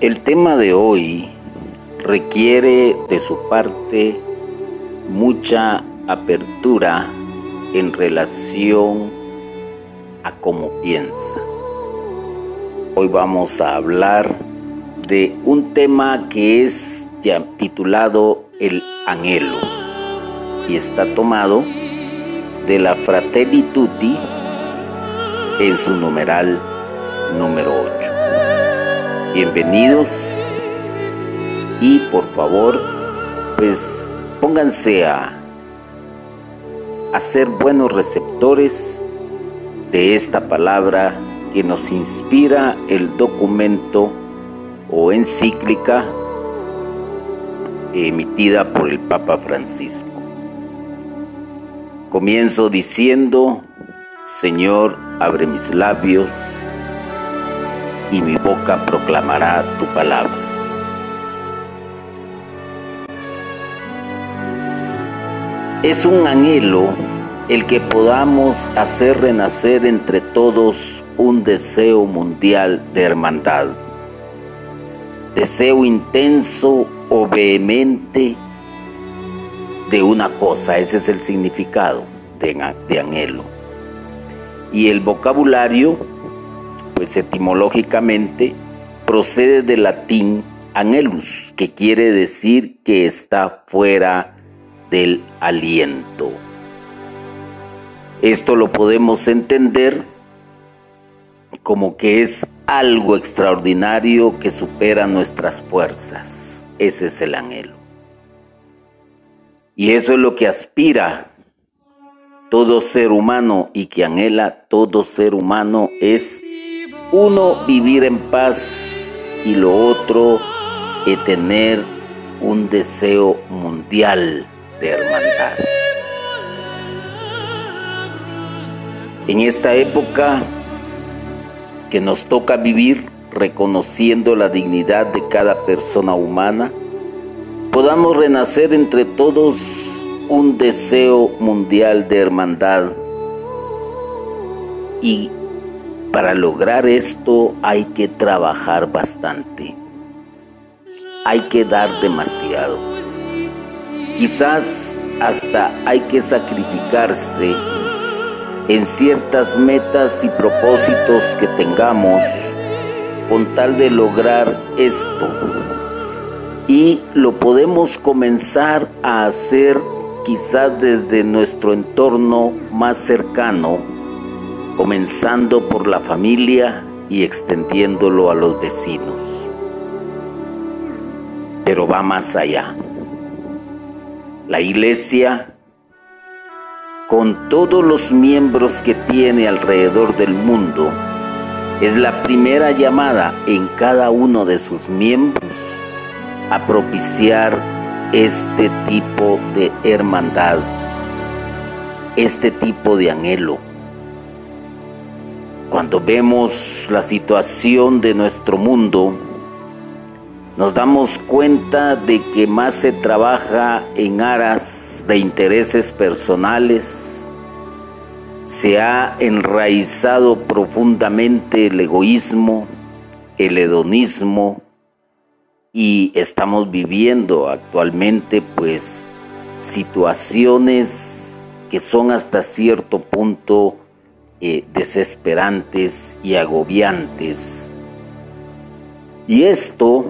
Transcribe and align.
El 0.00 0.20
tema 0.20 0.56
de 0.56 0.74
hoy 0.74 1.28
requiere 1.98 2.94
de 3.08 3.18
su 3.18 3.36
parte 3.48 4.16
mucha 5.08 5.82
apertura 6.06 7.04
en 7.74 7.92
relación 7.92 9.10
a 10.22 10.36
cómo 10.36 10.70
piensa. 10.82 11.38
Hoy 12.94 13.08
vamos 13.08 13.60
a 13.60 13.74
hablar 13.74 14.36
de 15.08 15.36
un 15.44 15.74
tema 15.74 16.28
que 16.28 16.62
es 16.62 17.10
ya 17.20 17.44
titulado 17.56 18.44
El 18.60 18.84
anhelo 19.08 19.58
y 20.68 20.76
está 20.76 21.12
tomado 21.16 21.64
de 22.68 22.78
la 22.78 22.94
Fratelli 22.94 23.62
Tutti 23.74 24.16
en 25.58 25.76
su 25.76 25.92
numeral 25.92 26.62
número 27.36 27.82
8. 27.98 28.17
Bienvenidos 29.38 30.08
y 31.80 32.00
por 32.10 32.24
favor, 32.34 32.76
pues 33.56 34.10
pónganse 34.40 35.06
a, 35.06 35.40
a 37.12 37.20
ser 37.20 37.46
buenos 37.46 37.92
receptores 37.92 39.04
de 39.92 40.16
esta 40.16 40.48
palabra 40.48 41.14
que 41.52 41.62
nos 41.62 41.92
inspira 41.92 42.76
el 42.88 43.16
documento 43.16 44.10
o 44.90 45.12
encíclica 45.12 46.04
emitida 47.94 48.72
por 48.72 48.88
el 48.88 48.98
Papa 48.98 49.38
Francisco. 49.38 50.20
Comienzo 52.10 52.68
diciendo, 52.70 53.62
Señor, 54.24 54.98
abre 55.20 55.46
mis 55.46 55.72
labios 55.72 56.32
y 58.10 58.22
mi 58.22 58.36
boca 58.36 58.84
proclamará 58.86 59.64
tu 59.78 59.86
palabra. 59.86 60.32
Es 65.82 66.04
un 66.04 66.26
anhelo 66.26 66.88
el 67.48 67.64
que 67.66 67.80
podamos 67.80 68.70
hacer 68.76 69.20
renacer 69.20 69.86
entre 69.86 70.20
todos 70.20 71.04
un 71.16 71.44
deseo 71.44 72.04
mundial 72.04 72.82
de 72.92 73.02
hermandad. 73.02 73.68
Deseo 75.34 75.84
intenso 75.84 76.86
o 77.08 77.26
vehemente 77.26 78.36
de 79.88 80.02
una 80.02 80.36
cosa, 80.36 80.76
ese 80.76 80.98
es 80.98 81.08
el 81.08 81.20
significado 81.20 82.04
de, 82.38 82.74
de 82.88 83.00
anhelo. 83.00 83.44
Y 84.72 84.88
el 84.88 85.00
vocabulario, 85.00 85.96
pues 86.98 87.16
etimológicamente, 87.16 88.54
procede 89.06 89.62
del 89.62 89.84
latín 89.84 90.42
anhelus, 90.74 91.54
que 91.54 91.72
quiere 91.72 92.10
decir 92.10 92.78
que 92.82 93.06
está 93.06 93.62
fuera 93.68 94.36
del 94.90 95.22
aliento. 95.38 96.32
Esto 98.20 98.56
lo 98.56 98.72
podemos 98.72 99.28
entender 99.28 100.06
como 101.62 101.96
que 101.96 102.20
es 102.20 102.44
algo 102.66 103.16
extraordinario 103.16 104.40
que 104.40 104.50
supera 104.50 105.06
nuestras 105.06 105.62
fuerzas. 105.62 106.68
Ese 106.80 107.06
es 107.06 107.20
el 107.20 107.36
anhelo. 107.36 107.76
Y 109.76 109.92
eso 109.92 110.14
es 110.14 110.18
lo 110.18 110.34
que 110.34 110.48
aspira 110.48 111.30
todo 112.50 112.80
ser 112.80 113.12
humano 113.12 113.70
y 113.72 113.86
que 113.86 114.04
anhela 114.04 114.64
todo 114.68 115.04
ser 115.04 115.34
humano 115.34 115.90
es 116.00 116.42
uno 117.10 117.64
vivir 117.66 118.04
en 118.04 118.18
paz 118.30 119.22
y 119.44 119.54
lo 119.54 119.74
otro 119.74 120.40
es 121.06 121.22
tener 121.24 121.82
un 122.40 122.68
deseo 122.68 123.36
mundial 123.48 124.46
de 124.80 124.88
hermandad. 124.90 125.58
En 129.26 129.40
esta 129.40 129.74
época 129.74 130.42
que 131.90 132.00
nos 132.00 132.26
toca 132.26 132.56
vivir 132.56 133.08
reconociendo 133.30 134.36
la 134.36 134.48
dignidad 134.48 135.06
de 135.06 135.26
cada 135.28 135.64
persona 135.64 136.14
humana, 136.14 136.70
podamos 137.72 138.16
renacer 138.16 138.74
entre 138.74 139.04
todos 139.04 139.56
un 140.28 140.58
deseo 140.58 141.30
mundial 141.40 142.06
de 142.08 142.18
hermandad. 142.18 142.92
Y 145.00 145.30
para 146.12 146.34
lograr 146.34 146.86
esto 146.86 147.54
hay 147.62 147.84
que 147.84 148.08
trabajar 148.08 148.90
bastante. 148.90 149.76
Hay 151.24 151.40
que 151.48 151.64
dar 151.64 152.00
demasiado. 152.00 152.78
Quizás 154.16 155.00
hasta 155.20 155.70
hay 155.86 156.00
que 156.00 156.20
sacrificarse 156.20 157.54
en 158.68 158.84
ciertas 158.84 159.58
metas 159.58 160.24
y 160.24 160.28
propósitos 160.28 161.22
que 161.38 161.46
tengamos 161.48 162.22
con 163.28 163.54
tal 163.54 163.76
de 163.76 163.90
lograr 163.90 164.60
esto 164.76 165.28
y 166.68 167.00
lo 167.14 167.38
podemos 167.38 167.96
comenzar 167.98 168.88
a 169.02 169.24
hacer 169.24 169.80
quizás 170.24 170.78
desde 170.78 171.24
nuestro 171.24 171.72
entorno 171.72 172.52
más 172.70 172.98
cercano, 172.98 173.78
comenzando 174.78 175.68
por 175.68 175.88
la 175.88 175.98
familia 175.98 176.84
y 177.10 177.24
extendiéndolo 177.24 178.30
a 178.30 178.34
los 178.36 178.60
vecinos. 178.60 179.50
Pero 181.64 181.88
va 181.88 182.00
más 182.00 182.36
allá. 182.36 182.76
La 184.46 184.60
iglesia, 184.60 185.56
con 187.08 187.48
todos 187.48 187.84
los 187.84 188.12
miembros 188.12 188.80
que 188.80 188.94
tiene 188.94 189.48
alrededor 189.48 190.14
del 190.14 190.32
mundo, 190.32 190.92
es 191.80 191.96
la 191.96 192.22
primera 192.22 192.70
llamada 192.70 193.34
en 193.48 193.66
cada 193.76 194.10
uno 194.10 194.44
de 194.44 194.58
sus 194.58 194.88
miembros 194.88 195.52
a 196.50 196.64
propiciar 196.68 197.60
este 198.12 198.70
tipo 198.88 199.40
de 199.56 199.72
hermandad, 199.82 200.58
este 202.14 202.52
tipo 202.52 202.96
de 202.96 203.10
anhelo. 203.10 203.67
Cuando 205.70 206.00
vemos 206.00 206.88
la 206.90 207.02
situación 207.02 208.00
de 208.00 208.14
nuestro 208.14 208.56
mundo, 208.56 209.14
nos 210.56 210.72
damos 210.72 211.18
cuenta 211.18 211.94
de 211.94 212.24
que 212.32 212.46
más 212.46 212.74
se 212.74 212.90
trabaja 212.90 213.84
en 213.94 214.22
aras 214.22 215.04
de 215.06 215.18
intereses 215.18 215.92
personales, 215.92 217.30
se 218.44 218.80
ha 218.80 219.14
enraizado 219.20 220.38
profundamente 220.38 221.66
el 221.66 221.78
egoísmo, 221.80 222.66
el 223.36 223.58
hedonismo, 223.58 224.62
y 225.70 226.12
estamos 226.14 226.70
viviendo 226.70 227.46
actualmente 227.46 228.40
pues 228.40 229.06
situaciones 229.60 231.44
que 231.68 231.78
son 231.78 232.10
hasta 232.10 232.40
cierto 232.40 233.00
punto 233.00 233.76
eh, 234.40 234.64
desesperantes 234.72 236.18
y 236.22 236.36
agobiantes. 236.36 237.72
Y 239.26 239.44
esto 239.44 240.06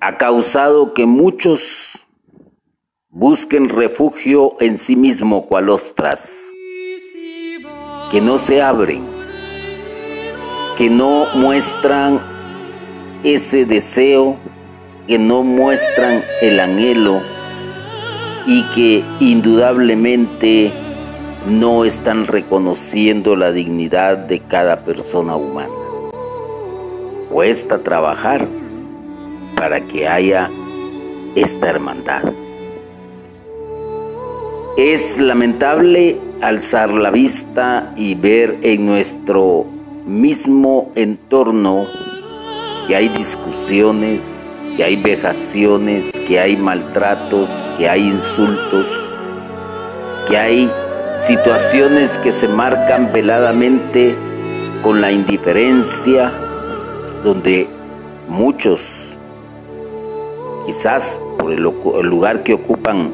ha 0.00 0.16
causado 0.16 0.94
que 0.94 1.06
muchos 1.06 2.06
busquen 3.08 3.68
refugio 3.68 4.56
en 4.60 4.78
sí 4.78 4.96
mismo 4.96 5.46
cual 5.46 5.70
ostras, 5.70 6.52
que 8.10 8.20
no 8.20 8.38
se 8.38 8.62
abren, 8.62 9.04
que 10.76 10.90
no 10.90 11.26
muestran 11.34 12.20
ese 13.22 13.66
deseo 13.66 14.38
que 15.10 15.18
no 15.18 15.42
muestran 15.42 16.22
el 16.40 16.60
anhelo 16.60 17.20
y 18.46 18.62
que 18.70 19.04
indudablemente 19.18 20.72
no 21.46 21.84
están 21.84 22.26
reconociendo 22.26 23.34
la 23.34 23.52
dignidad 23.52 24.18
de 24.18 24.40
cada 24.40 24.84
persona 24.84 25.36
humana. 25.36 25.72
Cuesta 27.30 27.78
trabajar 27.78 28.46
para 29.56 29.80
que 29.80 30.06
haya 30.06 30.50
esta 31.34 31.68
hermandad. 31.68 32.32
Es 34.76 35.18
lamentable 35.18 36.18
alzar 36.40 36.90
la 36.90 37.10
vista 37.10 37.92
y 37.96 38.14
ver 38.14 38.58
en 38.62 38.86
nuestro 38.86 39.66
mismo 40.06 40.90
entorno 40.94 41.86
que 42.86 42.96
hay 42.96 43.08
discusiones, 43.08 44.70
que 44.76 44.84
hay 44.84 44.96
vejaciones, 44.96 46.20
que 46.26 46.40
hay 46.40 46.56
maltratos, 46.56 47.72
que 47.76 47.88
hay 47.88 48.08
insultos, 48.08 48.86
que 50.26 50.36
hay 50.36 50.70
situaciones 51.20 52.16
que 52.16 52.32
se 52.32 52.48
marcan 52.48 53.12
veladamente 53.12 54.16
con 54.82 55.02
la 55.02 55.12
indiferencia, 55.12 56.32
donde 57.22 57.68
muchos, 58.26 59.18
quizás 60.64 61.20
por 61.38 61.52
el, 61.52 61.60
lugar 61.60 62.42
que 62.42 62.54
ocupan 62.54 63.10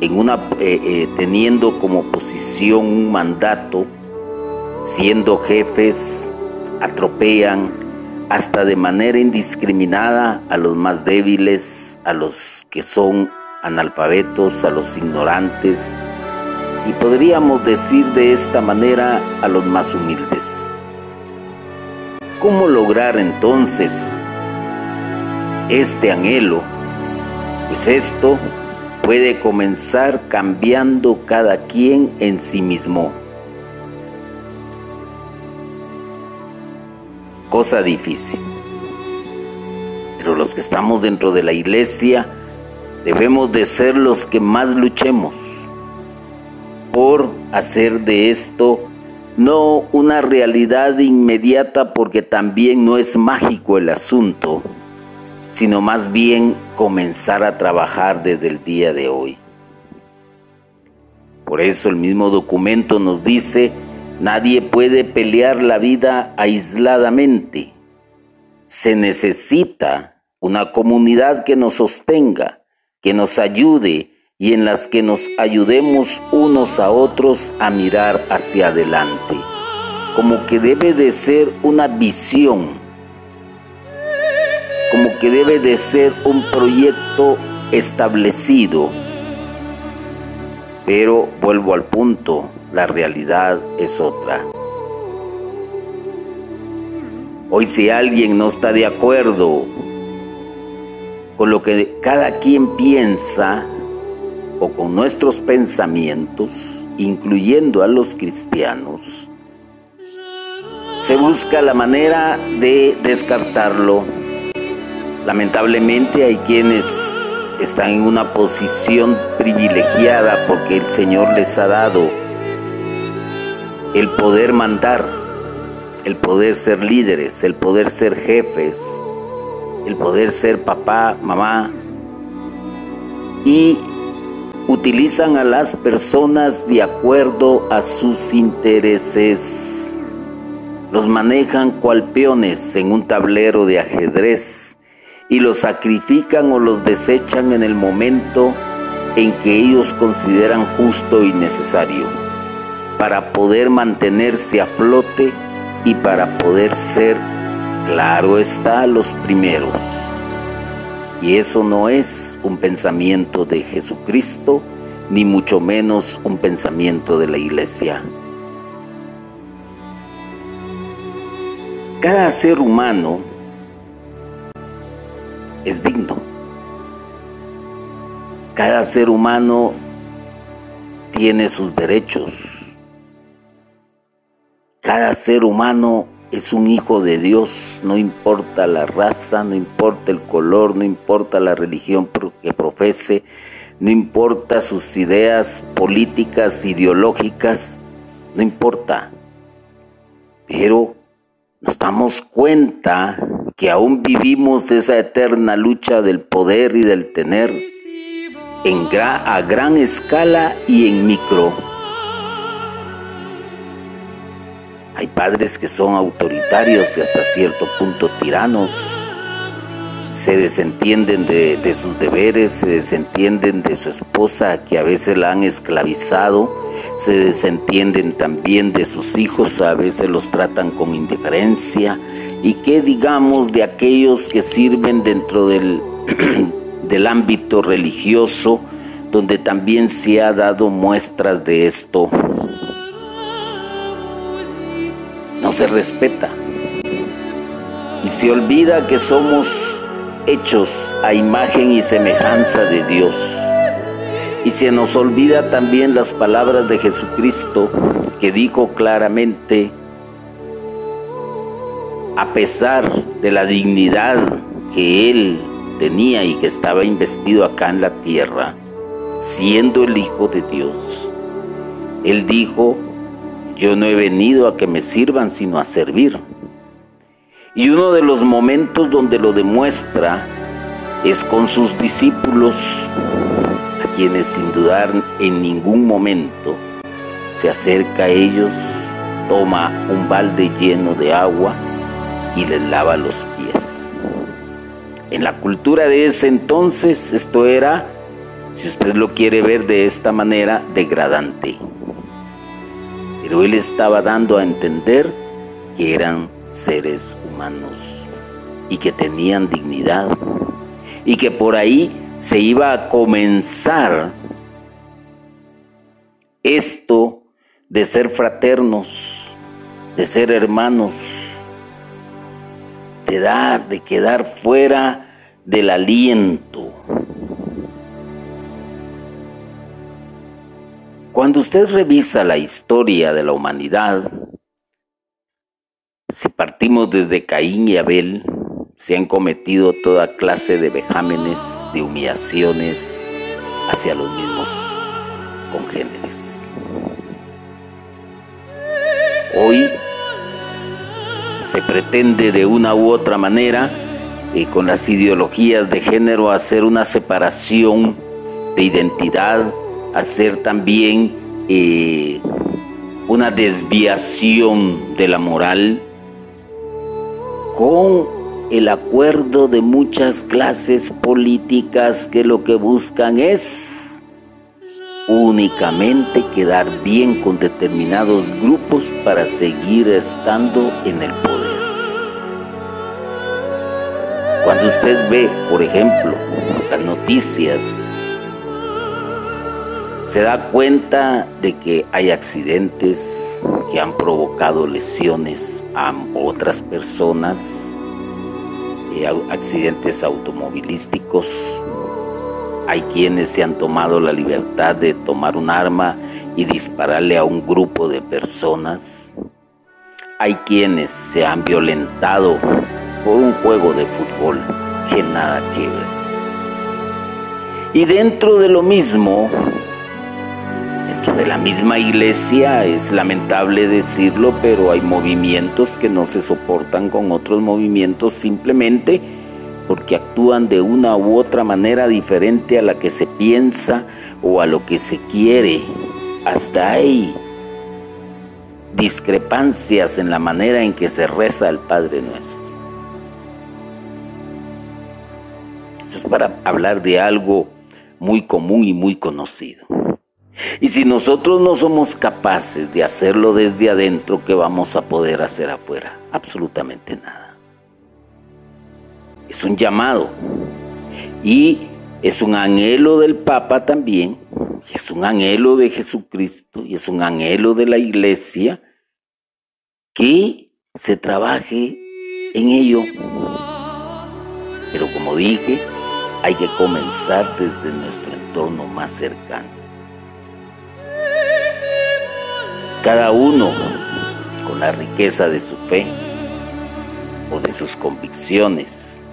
en 0.00 0.18
una, 0.18 0.48
eh, 0.58 0.80
eh, 0.82 1.08
teniendo 1.18 1.78
como 1.78 2.10
posición 2.10 2.86
un 2.86 3.12
mandato, 3.12 3.84
siendo 4.80 5.36
jefes, 5.36 6.32
atropellan 6.80 7.70
hasta 8.30 8.64
de 8.64 8.74
manera 8.74 9.18
indiscriminada 9.18 10.40
a 10.48 10.56
los 10.56 10.74
más 10.74 11.04
débiles, 11.04 11.98
a 12.04 12.14
los 12.14 12.66
que 12.70 12.80
son 12.80 13.30
analfabetos, 13.62 14.64
a 14.64 14.70
los 14.70 14.96
ignorantes 14.96 15.98
y 16.88 16.92
podríamos 16.94 17.62
decir 17.64 18.06
de 18.14 18.32
esta 18.32 18.62
manera 18.62 19.20
a 19.42 19.48
los 19.48 19.64
más 19.66 19.94
humildes. 19.94 20.70
¿Cómo 22.40 22.66
lograr 22.66 23.18
entonces 23.18 24.16
este 25.68 26.10
anhelo? 26.10 26.62
Pues 27.66 27.88
esto 27.88 28.38
puede 29.02 29.38
comenzar 29.38 30.28
cambiando 30.28 31.26
cada 31.26 31.66
quien 31.66 32.10
en 32.20 32.38
sí 32.38 32.62
mismo. 32.62 33.12
Cosa 37.50 37.82
difícil. 37.82 38.40
Pero 40.16 40.34
los 40.34 40.54
que 40.54 40.62
estamos 40.62 41.02
dentro 41.02 41.32
de 41.32 41.42
la 41.42 41.52
iglesia 41.52 42.32
debemos 43.04 43.52
de 43.52 43.66
ser 43.66 43.98
los 43.98 44.26
que 44.26 44.40
más 44.40 44.74
luchemos 44.74 45.57
por 46.92 47.30
hacer 47.52 48.04
de 48.04 48.30
esto 48.30 48.80
no 49.36 49.84
una 49.92 50.20
realidad 50.20 50.98
inmediata 50.98 51.92
porque 51.92 52.22
también 52.22 52.84
no 52.84 52.98
es 52.98 53.16
mágico 53.16 53.78
el 53.78 53.88
asunto, 53.88 54.62
sino 55.46 55.80
más 55.80 56.10
bien 56.10 56.56
comenzar 56.74 57.44
a 57.44 57.56
trabajar 57.56 58.24
desde 58.24 58.48
el 58.48 58.64
día 58.64 58.92
de 58.92 59.08
hoy. 59.08 59.38
Por 61.44 61.60
eso 61.60 61.88
el 61.88 61.94
mismo 61.96 62.30
documento 62.30 62.98
nos 62.98 63.22
dice, 63.22 63.72
nadie 64.20 64.60
puede 64.60 65.04
pelear 65.04 65.62
la 65.62 65.78
vida 65.78 66.34
aisladamente. 66.36 67.72
Se 68.66 68.96
necesita 68.96 70.20
una 70.40 70.72
comunidad 70.72 71.44
que 71.44 71.54
nos 71.54 71.74
sostenga, 71.74 72.64
que 73.00 73.14
nos 73.14 73.38
ayude 73.38 74.17
y 74.40 74.52
en 74.52 74.64
las 74.64 74.86
que 74.86 75.02
nos 75.02 75.28
ayudemos 75.36 76.22
unos 76.30 76.78
a 76.78 76.92
otros 76.92 77.52
a 77.58 77.70
mirar 77.70 78.24
hacia 78.30 78.68
adelante, 78.68 79.34
como 80.14 80.46
que 80.46 80.60
debe 80.60 80.94
de 80.94 81.10
ser 81.10 81.52
una 81.64 81.88
visión, 81.88 82.68
como 84.92 85.18
que 85.18 85.30
debe 85.30 85.58
de 85.58 85.76
ser 85.76 86.14
un 86.24 86.48
proyecto 86.52 87.36
establecido. 87.72 88.90
Pero 90.86 91.28
vuelvo 91.40 91.74
al 91.74 91.82
punto, 91.82 92.48
la 92.72 92.86
realidad 92.86 93.58
es 93.76 94.00
otra. 94.00 94.44
Hoy 97.50 97.66
si 97.66 97.90
alguien 97.90 98.38
no 98.38 98.46
está 98.46 98.72
de 98.72 98.86
acuerdo 98.86 99.64
con 101.36 101.50
lo 101.50 101.60
que 101.60 101.98
cada 102.00 102.38
quien 102.38 102.76
piensa, 102.76 103.66
o 104.60 104.70
con 104.70 104.94
nuestros 104.94 105.40
pensamientos, 105.40 106.86
incluyendo 106.96 107.82
a 107.82 107.86
los 107.86 108.16
cristianos, 108.16 109.30
se 111.00 111.16
busca 111.16 111.62
la 111.62 111.74
manera 111.74 112.38
de 112.58 112.98
descartarlo. 113.02 114.04
Lamentablemente 115.24 116.24
hay 116.24 116.36
quienes 116.38 117.16
están 117.60 117.90
en 117.90 118.02
una 118.02 118.32
posición 118.32 119.16
privilegiada 119.36 120.46
porque 120.46 120.76
el 120.76 120.86
Señor 120.86 121.34
les 121.34 121.58
ha 121.58 121.68
dado 121.68 122.08
el 123.94 124.10
poder 124.10 124.52
mandar, 124.52 125.08
el 126.04 126.16
poder 126.16 126.54
ser 126.54 126.82
líderes, 126.82 127.44
el 127.44 127.54
poder 127.54 127.90
ser 127.90 128.14
jefes, 128.14 129.04
el 129.86 129.96
poder 129.96 130.30
ser 130.30 130.62
papá, 130.62 131.16
mamá. 131.22 131.70
Y 133.44 133.78
utilizan 134.68 135.38
a 135.38 135.44
las 135.44 135.74
personas 135.74 136.68
de 136.68 136.82
acuerdo 136.82 137.66
a 137.72 137.80
sus 137.80 138.34
intereses. 138.34 140.06
Los 140.92 141.08
manejan 141.08 141.80
cual 141.80 142.10
peones 142.10 142.76
en 142.76 142.92
un 142.92 143.06
tablero 143.06 143.64
de 143.64 143.80
ajedrez 143.80 144.78
y 145.30 145.40
los 145.40 145.60
sacrifican 145.60 146.52
o 146.52 146.58
los 146.58 146.84
desechan 146.84 147.52
en 147.52 147.62
el 147.62 147.74
momento 147.74 148.54
en 149.16 149.32
que 149.40 149.56
ellos 149.56 149.94
consideran 149.94 150.66
justo 150.76 151.24
y 151.24 151.32
necesario 151.32 152.06
para 152.98 153.32
poder 153.32 153.70
mantenerse 153.70 154.60
a 154.60 154.66
flote 154.66 155.32
y 155.84 155.94
para 155.94 156.36
poder 156.36 156.74
ser, 156.74 157.16
claro 157.86 158.38
está, 158.38 158.86
los 158.86 159.14
primeros. 159.24 160.07
Y 161.20 161.36
eso 161.36 161.64
no 161.64 161.88
es 161.88 162.38
un 162.44 162.56
pensamiento 162.56 163.44
de 163.44 163.62
Jesucristo, 163.62 164.62
ni 165.10 165.24
mucho 165.24 165.58
menos 165.58 166.20
un 166.22 166.38
pensamiento 166.38 167.18
de 167.18 167.26
la 167.26 167.38
iglesia. 167.38 168.02
Cada 172.00 172.30
ser 172.30 172.60
humano 172.60 173.18
es 175.64 175.82
digno. 175.82 176.18
Cada 178.54 178.84
ser 178.84 179.10
humano 179.10 179.72
tiene 181.10 181.48
sus 181.48 181.74
derechos. 181.74 182.76
Cada 184.80 185.14
ser 185.14 185.42
humano 185.42 186.06
es 186.30 186.52
un 186.52 186.66
hijo 186.66 187.00
de 187.00 187.18
Dios, 187.18 187.80
no 187.82 187.96
importa 187.96 188.66
la 188.66 188.86
raza, 188.86 189.44
no 189.44 189.54
importa 189.54 190.12
el 190.12 190.20
color, 190.22 190.76
no 190.76 190.84
importa 190.84 191.40
la 191.40 191.54
religión 191.54 192.08
que 192.42 192.52
profese, 192.52 193.22
no 193.80 193.90
importa 193.90 194.60
sus 194.60 194.96
ideas 194.96 195.64
políticas, 195.74 196.66
ideológicas, 196.66 197.80
no 198.34 198.42
importa. 198.42 199.10
Pero 200.46 200.96
nos 201.60 201.78
damos 201.78 202.22
cuenta 202.22 203.18
que 203.56 203.70
aún 203.70 204.02
vivimos 204.02 204.70
esa 204.70 204.98
eterna 204.98 205.56
lucha 205.56 206.02
del 206.02 206.20
poder 206.20 206.76
y 206.76 206.82
del 206.82 207.12
tener 207.12 207.52
en 208.64 208.88
a 209.00 209.40
gran 209.42 209.76
escala 209.76 210.56
y 210.66 210.88
en 210.88 211.06
micro 211.06 211.67
Hay 214.98 215.06
padres 215.06 215.60
que 215.60 215.68
son 215.68 215.94
autoritarios 215.94 216.98
y 216.98 217.00
hasta 217.00 217.22
cierto 217.22 217.68
punto 217.78 218.10
tiranos. 218.18 218.72
Se 220.10 220.36
desentienden 220.36 221.24
de, 221.24 221.72
sus 221.72 221.96
deberes, 222.00 222.50
se 222.50 222.66
desentienden 222.66 223.62
de 223.62 223.76
su 223.76 223.90
esposa 223.90 224.64
que 224.64 224.76
a 224.76 224.82
veces 224.82 225.16
la 225.16 225.30
han 225.30 225.44
esclavizado, 225.44 226.52
se 226.96 227.12
desentienden 227.12 228.16
también 228.16 228.72
de 228.72 228.84
sus 228.84 229.16
hijos, 229.18 229.60
a 229.60 229.74
veces 229.74 230.08
los 230.08 230.32
tratan 230.32 230.72
con 230.72 230.92
indiferencia. 230.96 231.96
¿Y 232.42 232.54
qué 232.54 232.82
digamos 232.82 233.52
de 233.52 233.62
aquellos 233.62 234.28
que 234.28 234.42
sirven 234.42 235.04
dentro 235.04 235.46
del, 235.46 235.80
del 236.88 237.06
ámbito 237.06 237.62
religioso, 237.62 238.62
donde 239.12 239.38
también 239.38 239.88
se 239.88 240.20
ha 240.20 240.32
dado 240.32 240.70
muestras 240.70 241.44
de 241.44 241.66
esto? 241.66 242.10
No 245.42 245.52
se 245.52 245.66
respeta. 245.66 246.28
Y 248.04 248.08
se 248.08 248.30
olvida 248.30 248.86
que 248.86 248.98
somos 248.98 249.84
hechos 250.26 250.94
a 251.02 251.14
imagen 251.14 251.72
y 251.72 251.82
semejanza 251.82 252.64
de 252.64 252.84
Dios. 252.84 253.16
Y 254.44 254.50
se 254.50 254.70
nos 254.70 254.94
olvida 254.96 255.50
también 255.50 255.94
las 255.94 256.12
palabras 256.14 256.68
de 256.68 256.78
Jesucristo 256.78 257.70
que 258.20 258.32
dijo 258.32 258.68
claramente, 258.74 259.70
a 262.16 262.32
pesar 262.32 262.90
de 263.20 263.30
la 263.30 263.46
dignidad 263.46 264.40
que 264.74 265.10
Él 265.10 265.38
tenía 265.78 266.24
y 266.24 266.34
que 266.34 266.46
estaba 266.46 266.84
investido 266.84 267.44
acá 267.44 267.70
en 267.70 267.80
la 267.80 267.90
tierra, 268.02 268.54
siendo 269.20 269.84
el 269.84 269.96
Hijo 269.96 270.28
de 270.28 270.42
Dios, 270.42 271.12
Él 272.04 272.26
dijo, 272.26 272.76
yo 273.58 273.74
no 273.74 273.86
he 273.86 273.94
venido 273.96 274.46
a 274.46 274.56
que 274.56 274.68
me 274.68 274.80
sirvan, 274.80 275.30
sino 275.30 275.58
a 275.58 275.64
servir. 275.64 276.20
Y 277.56 277.70
uno 277.70 277.90
de 277.90 278.02
los 278.02 278.22
momentos 278.22 278.88
donde 278.88 279.18
lo 279.18 279.32
demuestra 279.32 280.24
es 281.04 281.24
con 281.24 281.48
sus 281.48 281.76
discípulos, 281.76 282.54
a 283.84 283.96
quienes 283.96 284.26
sin 284.26 284.52
dudar 284.52 284.90
en 285.18 285.42
ningún 285.42 285.86
momento 285.86 286.54
se 287.32 287.48
acerca 287.48 288.04
a 288.04 288.08
ellos, 288.08 288.54
toma 289.28 289.86
un 289.90 290.08
balde 290.08 290.52
lleno 290.60 290.94
de 290.94 291.12
agua 291.12 291.56
y 292.36 292.44
les 292.44 292.62
lava 292.62 292.96
los 292.96 293.26
pies. 293.36 293.92
En 295.10 295.24
la 295.24 295.40
cultura 295.40 295.88
de 295.88 296.06
ese 296.06 296.28
entonces 296.28 297.12
esto 297.12 297.46
era, 297.46 297.86
si 298.52 298.68
usted 298.68 298.94
lo 298.94 299.14
quiere 299.14 299.42
ver 299.42 299.66
de 299.66 299.84
esta 299.84 300.12
manera, 300.12 300.62
degradante. 300.74 301.58
Pero 303.28 303.44
él 303.44 303.52
estaba 303.52 304.00
dando 304.00 304.38
a 304.38 304.42
entender 304.42 305.12
que 305.76 305.92
eran 305.92 306.30
seres 306.48 307.14
humanos 307.28 308.08
y 308.70 308.78
que 308.78 308.90
tenían 308.90 309.50
dignidad 309.50 310.16
y 311.04 311.14
que 311.16 311.30
por 311.30 311.54
ahí 311.54 311.94
se 312.20 312.38
iba 312.38 312.72
a 312.72 312.88
comenzar 312.88 314.12
esto 316.42 317.22
de 317.68 317.84
ser 317.84 318.08
fraternos, 318.08 319.36
de 319.94 320.06
ser 320.06 320.30
hermanos, 320.30 320.94
de 323.06 323.20
dar, 323.20 323.68
de 323.68 323.80
quedar 323.80 324.24
fuera 324.24 325.34
del 325.44 325.68
aliento. 325.68 326.72
Cuando 331.18 331.40
usted 331.40 331.66
revisa 331.68 332.22
la 332.22 332.36
historia 332.36 333.12
de 333.12 333.24
la 333.24 333.32
humanidad, 333.32 334.08
si 336.08 336.28
partimos 336.28 336.90
desde 336.90 337.26
Caín 337.26 337.66
y 337.66 337.76
Abel, 337.76 338.22
se 338.76 338.96
han 338.96 339.04
cometido 339.04 339.72
toda 339.82 340.06
clase 340.16 340.58
de 340.58 340.70
vejámenes, 340.70 341.66
de 341.74 341.82
humillaciones 341.82 343.04
hacia 343.68 343.96
los 343.96 344.08
mismos 344.14 344.48
congéneres. 345.50 346.52
Hoy 349.34 349.68
se 351.40 351.60
pretende 351.62 352.30
de 352.30 352.46
una 352.46 352.76
u 352.76 352.90
otra 352.92 353.18
manera 353.18 353.72
y 354.36 354.46
con 354.46 354.68
las 354.68 354.88
ideologías 354.88 355.68
de 355.68 355.80
género 355.80 356.30
hacer 356.30 356.62
una 356.62 356.84
separación 356.84 357.96
de 358.54 358.62
identidad, 358.62 359.52
hacer 359.98 360.42
también 360.42 361.12
eh, 361.48 362.20
una 363.08 363.30
desviación 363.30 364.96
de 364.96 365.08
la 365.08 365.18
moral 365.18 365.82
con 367.56 368.06
el 368.50 368.68
acuerdo 368.68 369.48
de 369.48 369.60
muchas 369.60 370.24
clases 370.24 370.92
políticas 371.02 372.08
que 372.08 372.24
lo 372.24 372.44
que 372.44 372.54
buscan 372.54 373.18
es 373.18 374.02
únicamente 375.08 376.24
quedar 376.34 376.82
bien 376.82 377.20
con 377.20 377.38
determinados 377.38 378.30
grupos 378.40 378.92
para 379.04 379.26
seguir 379.26 379.88
estando 379.88 380.70
en 380.84 381.02
el 381.02 381.12
poder. 381.14 381.58
Cuando 384.44 384.66
usted 384.66 385.10
ve, 385.10 385.28
por 385.50 385.62
ejemplo, 385.62 386.14
las 386.70 386.80
noticias, 386.80 388.07
se 390.08 390.22
da 390.22 390.48
cuenta 390.50 391.28
de 391.42 391.52
que 391.58 391.84
hay 391.92 392.10
accidentes 392.10 393.46
que 393.70 393.78
han 393.78 393.94
provocado 393.94 394.66
lesiones 394.66 395.62
a 395.74 395.94
otras 396.14 396.62
personas, 396.62 397.76
eh, 398.94 399.06
accidentes 399.30 400.02
automovilísticos. 400.02 401.62
Hay 402.66 402.80
quienes 402.90 403.28
se 403.28 403.42
han 403.42 403.58
tomado 403.58 404.00
la 404.00 404.14
libertad 404.14 404.76
de 404.76 404.94
tomar 404.94 405.36
un 405.36 405.50
arma 405.50 405.94
y 406.36 406.46
dispararle 406.46 407.18
a 407.18 407.24
un 407.24 407.46
grupo 407.46 407.86
de 407.86 408.00
personas. 408.00 409.12
Hay 410.18 410.36
quienes 410.46 410.90
se 410.90 411.26
han 411.26 411.44
violentado 411.44 412.38
por 413.04 413.14
un 413.14 413.34
juego 413.34 413.74
de 413.74 413.84
fútbol 413.84 414.40
que 414.88 415.02
nada 415.02 415.42
que 415.52 415.68
ver. 415.68 415.98
Y 417.74 417.84
dentro 417.84 418.38
de 418.38 418.48
lo 418.48 418.62
mismo, 418.62 419.28
de 421.16 421.26
la 421.26 421.36
misma 421.36 421.78
iglesia, 421.78 422.64
es 422.64 422.92
lamentable 422.92 423.66
decirlo, 423.66 424.34
pero 424.40 424.70
hay 424.70 424.80
movimientos 424.80 425.76
que 425.76 425.88
no 425.88 426.04
se 426.04 426.22
soportan 426.22 426.90
con 426.90 427.12
otros 427.12 427.42
movimientos 427.42 428.12
simplemente 428.12 429.00
porque 429.66 429.96
actúan 429.96 430.48
de 430.48 430.60
una 430.60 430.96
u 430.96 431.18
otra 431.18 431.44
manera 431.44 431.88
diferente 431.88 432.58
a 432.58 432.62
la 432.62 432.78
que 432.78 432.88
se 432.88 433.06
piensa 433.06 433.84
o 434.22 434.40
a 434.40 434.46
lo 434.46 434.64
que 434.64 434.78
se 434.78 434.98
quiere. 435.08 435.60
Hasta 436.24 436.70
hay 436.70 437.14
discrepancias 438.74 439.98
en 439.98 440.10
la 440.10 440.18
manera 440.18 440.62
en 440.62 440.72
que 440.72 440.88
se 440.88 441.06
reza 441.06 441.48
el 441.48 441.58
Padre 441.58 442.00
Nuestro. 442.00 442.42
Esto 445.82 445.96
es 445.96 446.04
para 446.04 446.38
hablar 446.44 446.80
de 446.80 447.00
algo 447.00 447.48
muy 447.98 448.22
común 448.22 448.64
y 448.64 448.72
muy 448.72 448.94
conocido. 448.94 449.66
Y 450.60 450.68
si 450.68 450.84
nosotros 450.84 451.40
no 451.40 451.54
somos 451.54 451.96
capaces 451.96 452.72
de 452.72 452.84
hacerlo 452.84 453.32
desde 453.32 453.70
adentro, 453.70 454.24
¿qué 454.24 454.34
vamos 454.34 454.76
a 454.76 454.82
poder 454.82 455.22
hacer 455.22 455.50
afuera? 455.50 456.00
Absolutamente 456.12 456.96
nada. 456.96 457.36
Es 459.28 459.42
un 459.44 459.56
llamado. 459.56 460.10
Y 461.22 461.68
es 462.02 462.22
un 462.22 462.34
anhelo 462.34 463.00
del 463.00 463.16
Papa 463.16 463.64
también. 463.64 464.18
Es 464.72 464.90
un 464.90 465.04
anhelo 465.04 465.56
de 465.56 465.70
Jesucristo 465.70 466.64
y 466.64 466.74
es 466.74 466.88
un 466.88 467.02
anhelo 467.02 467.54
de 467.54 467.66
la 467.66 467.78
iglesia 467.78 468.62
que 469.92 470.52
se 470.74 470.96
trabaje 470.96 471.78
en 472.34 472.48
ello. 472.48 472.82
Pero 474.72 474.92
como 474.92 475.16
dije, 475.16 475.60
hay 476.22 476.34
que 476.34 476.48
comenzar 476.56 477.36
desde 477.36 477.72
nuestro 477.72 478.12
entorno 478.12 478.66
más 478.66 478.90
cercano. 478.90 479.57
Cada 482.82 483.10
uno 483.10 483.52
con 484.46 484.60
la 484.60 484.72
riqueza 484.72 485.28
de 485.28 485.40
su 485.40 485.56
fe 485.66 485.86
o 487.32 487.40
de 487.40 487.50
sus 487.50 487.76
convicciones, 487.76 489.04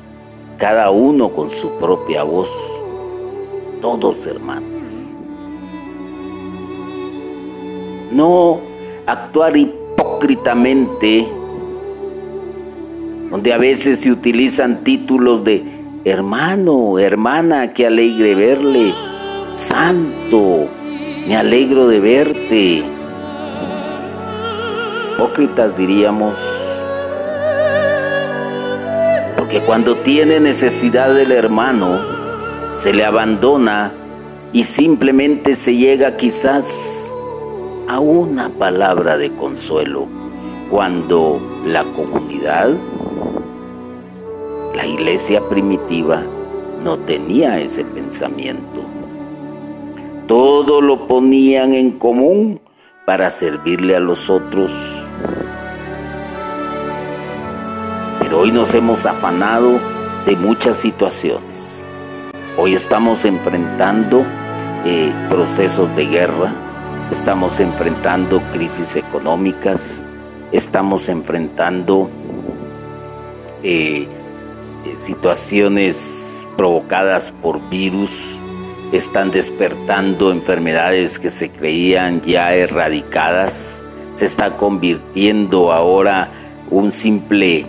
cada 0.58 0.92
uno 0.92 1.30
con 1.30 1.50
su 1.50 1.72
propia 1.78 2.24
voz, 2.24 2.52
todos 3.82 4.26
hermanos. 4.28 4.84
No 8.12 8.62
actuar 9.06 9.58
hipócritamente, 9.58 11.28
donde 13.32 13.52
a 13.52 13.58
veces 13.58 14.00
se 14.00 14.12
utilizan 14.12 14.84
títulos 14.84 15.44
de 15.44 15.64
hermano, 16.06 17.00
hermana, 17.00 17.74
qué 17.74 17.88
alegre 17.88 18.36
verle, 18.36 18.94
santo, 19.52 20.68
me 21.28 21.36
alegro 21.36 21.88
de 21.88 22.00
verte 22.00 22.95
hipócritas 25.16 25.78
diríamos, 25.78 26.38
porque 29.38 29.62
cuando 29.62 29.96
tiene 29.98 30.42
necesidad 30.42 31.14
del 31.14 31.32
hermano, 31.32 32.02
se 32.74 32.94
le 32.94 33.06
abandona 33.06 33.94
y 34.52 34.64
simplemente 34.64 35.56
se 35.56 35.76
llega 35.76 36.18
quizás 36.18 37.18
a 37.88 38.00
una 38.00 38.50
palabra 38.50 39.18
de 39.18 39.32
consuelo, 39.32 40.08
cuando 40.70 41.40
la 41.66 41.86
comunidad, 41.94 42.72
la 44.76 44.86
iglesia 44.86 45.48
primitiva, 45.48 46.24
no 46.84 46.98
tenía 47.00 47.60
ese 47.60 47.86
pensamiento. 47.86 48.82
Todo 50.28 50.82
lo 50.82 51.08
ponían 51.08 51.74
en 51.74 51.92
común 51.92 52.60
para 53.06 53.30
servirle 53.30 53.96
a 53.96 54.00
los 54.00 54.30
otros. 54.30 54.74
Pero 58.20 58.40
hoy 58.40 58.52
nos 58.52 58.74
hemos 58.74 59.06
afanado 59.06 59.80
de 60.26 60.36
muchas 60.36 60.78
situaciones. 60.78 61.88
Hoy 62.58 62.74
estamos 62.74 63.24
enfrentando 63.26 64.26
eh, 64.86 65.14
procesos 65.30 65.96
de 65.96 66.06
guerra, 66.08 66.54
estamos 67.12 67.60
enfrentando 67.60 68.42
crisis 68.52 68.96
económicas, 68.96 70.04
estamos 70.52 71.08
enfrentando 71.10 72.10
eh, 73.62 74.08
eh, 74.86 74.98
situaciones 74.98 76.48
provocadas 76.58 77.32
por 77.32 77.70
virus, 77.70 78.42
están 78.96 79.32
despertando 79.32 80.32
enfermedades 80.32 81.20
que 81.20 81.30
se 81.30 81.50
creían 81.50 82.22
ya 82.22 82.54
erradicadas, 82.54 83.86
se 84.14 84.26
está 84.26 84.58
convirtiendo 84.58 85.72
ahora 85.72 86.32
un 86.70 86.92
simple 86.92 87.66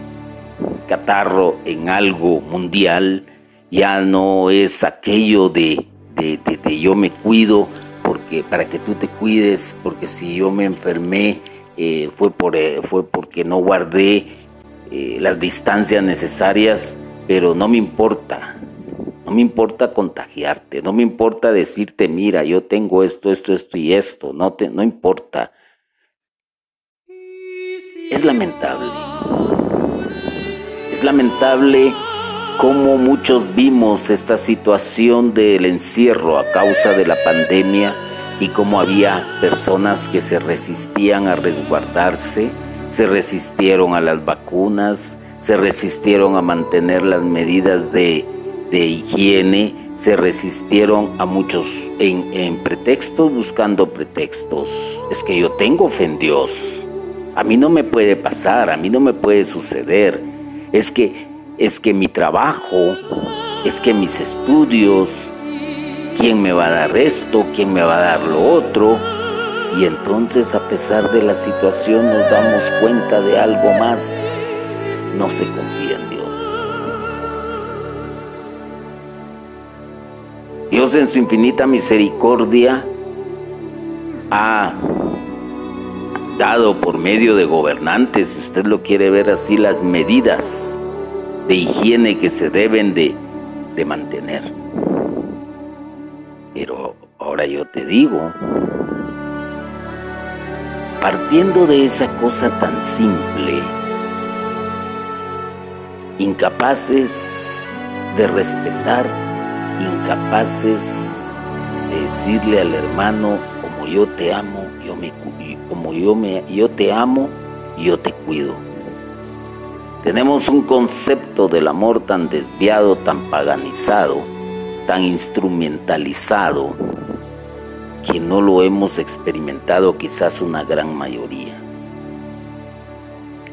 catarro 0.87 1.57
en 1.65 1.89
algo 1.89 2.41
mundial, 2.41 3.27
ya 3.71 4.01
no 4.01 4.51
es 4.51 4.85
aquello 4.85 5.49
de, 5.49 5.87
de, 6.15 6.81
yo 6.81 6.95
me 6.95 7.11
cuido 7.11 7.69
porque 8.03 8.45
para 8.45 8.69
que 8.69 8.79
tú 8.79 8.95
te 8.95 9.09
cuides, 9.09 9.77
porque 9.83 10.07
si 10.07 10.37
yo 10.37 10.51
me 10.51 10.65
enfermé 10.65 11.41
eh, 11.77 12.09
fue, 12.15 12.31
por, 12.31 12.57
eh, 12.57 12.81
fue 12.83 13.07
porque 13.07 13.45
no 13.45 13.57
guardé 13.59 14.29
eh, 14.91 15.19
las 15.21 15.39
distancias 15.39 16.03
necesarias 16.03 16.99
pero 17.27 17.55
no 17.55 17.69
me 17.69 17.77
importa. 17.77 18.57
No 19.27 19.33
me 19.33 19.41
importa 19.41 19.93
contagiarte, 19.93 20.83
no 20.83 20.93
me 20.93 21.03
importa 21.03 21.51
decirte, 21.51 22.07
mira, 22.07 22.45
yo 22.45 22.63
tengo 22.63 23.03
esto, 23.03 23.33
esto, 23.33 23.53
esto 23.53 23.77
y 23.77 23.93
esto, 23.93 24.33
no, 24.33 24.53
te, 24.53 24.71
no 24.71 24.85
importa. 24.85 25.51
Es 28.09 28.25
lamentable. 28.25 28.93
Es 30.93 31.03
lamentable 31.03 31.93
cómo 32.59 32.99
muchos 32.99 33.53
vimos 33.57 34.11
esta 34.11 34.37
situación 34.37 35.35
del 35.35 35.65
encierro 35.65 36.39
a 36.39 36.53
causa 36.53 36.93
de 36.93 37.07
la 37.07 37.17
pandemia 37.25 37.97
y 38.39 38.49
cómo 38.49 38.81
había 38.81 39.39
personas 39.41 40.09
que 40.09 40.21
se 40.21 40.39
resistían 40.39 41.27
a 41.27 41.35
resguardarse, 41.35 42.53
se 42.91 43.09
resistieron 43.09 43.95
a 43.95 44.01
las 44.01 44.25
vacunas, 44.25 45.19
se 45.41 45.57
resistieron 45.57 46.37
a 46.37 46.43
mantener 46.43 47.03
las 47.03 47.25
medidas 47.25 47.91
de, 47.91 48.25
higiene, 48.73 49.75
se 49.95 50.17
resistieron 50.17 51.13
a 51.19 51.27
muchos 51.27 51.67
en, 51.99 52.33
en 52.33 52.63
pretextos, 52.63 53.33
buscando 53.33 53.93
pretextos. 53.93 54.69
Es 55.11 55.23
que 55.23 55.39
yo 55.39 55.53
tengo 55.53 55.89
fe 55.89 56.05
en 56.05 56.19
Dios. 56.19 56.87
A 57.35 57.45
mí 57.45 57.57
no 57.57 57.69
me 57.69 57.85
puede 57.85 58.17
pasar, 58.17 58.71
a 58.71 58.77
mí 58.77 58.91
no 58.91 59.01
me 59.01 59.13
puede 59.13 59.45
suceder. 59.45 60.23
Es 60.73 60.91
que 60.91 61.27
es 61.59 61.81
que 61.81 61.95
mi 61.95 62.09
trabajo, 62.09 62.97
es 63.65 63.81
que 63.81 63.95
mis 63.95 64.21
estudios, 64.21 65.09
quién 66.19 66.43
me 66.43 66.53
va 66.53 66.67
a 66.67 66.71
dar 66.71 66.97
esto, 66.97 67.47
quién 67.55 67.73
me 67.73 67.83
va 67.83 67.97
a 67.97 68.01
dar 68.01 68.21
lo 68.21 68.43
otro. 68.53 68.99
Y 69.79 69.85
entonces 69.85 70.55
a 70.55 70.69
pesar 70.69 71.11
de 71.13 71.23
la 71.23 71.35
situación 71.35 72.07
nos 72.07 72.31
damos 72.31 72.71
cuenta 72.81 73.21
de 73.21 73.39
algo 73.39 73.73
más, 73.79 75.11
no 75.15 75.29
se 75.31 75.45
confía 75.47 76.06
Dios 80.71 80.95
en 80.97 81.07
su 81.07 81.19
infinita 81.19 81.67
misericordia 81.67 82.85
ha 84.31 84.75
dado 86.39 86.81
por 86.81 86.99
medio 86.99 87.37
de 87.37 87.45
gobernantes, 87.45 88.29
si 88.29 88.41
usted 88.41 88.67
lo 88.67 88.83
quiere 88.83 89.11
ver 89.11 89.31
así, 89.31 89.57
las 89.57 89.83
medidas 89.83 90.81
de 91.47 91.55
higiene 91.55 92.19
que 92.19 92.29
se 92.29 92.51
deben 92.51 92.95
de, 92.95 93.15
de 93.77 93.85
mantener. 93.85 94.43
Pero 96.53 96.97
ahora 97.19 97.47
yo 97.47 97.65
te 97.67 97.85
digo, 97.85 98.33
partiendo 101.01 101.67
de 101.67 101.85
esa 101.85 102.09
cosa 102.19 102.59
tan 102.59 102.83
simple, 102.83 103.61
incapaces 106.19 107.89
de 108.17 108.27
respetar, 108.27 109.26
incapaces 109.81 111.41
de 111.91 112.01
decirle 112.03 112.61
al 112.61 112.75
hermano, 112.75 113.39
como 113.61 113.87
yo 113.87 114.07
te 114.09 114.33
amo, 114.33 114.65
yo 114.85 114.97
me 114.97 115.13
como 115.69 115.93
yo 115.93 116.15
me 116.15 116.45
yo 116.49 116.69
te 116.69 116.93
amo, 116.93 117.29
yo 117.79 117.99
te 117.99 118.13
cuido. 118.13 118.55
Tenemos 120.03 120.49
un 120.49 120.63
concepto 120.63 121.49
del 121.49 121.67
amor 121.67 122.01
tan 122.01 122.29
desviado, 122.29 122.97
tan 122.97 123.29
paganizado, 123.29 124.23
tan 124.87 125.03
instrumentalizado, 125.03 126.75
que 128.05 128.21
no 128.21 128.41
lo 128.41 128.63
hemos 128.63 129.01
experimentado 129.01 129.99
quizás 129.99 130.41
una 130.41 130.63
gran 130.63 130.95
mayoría. 130.95 131.61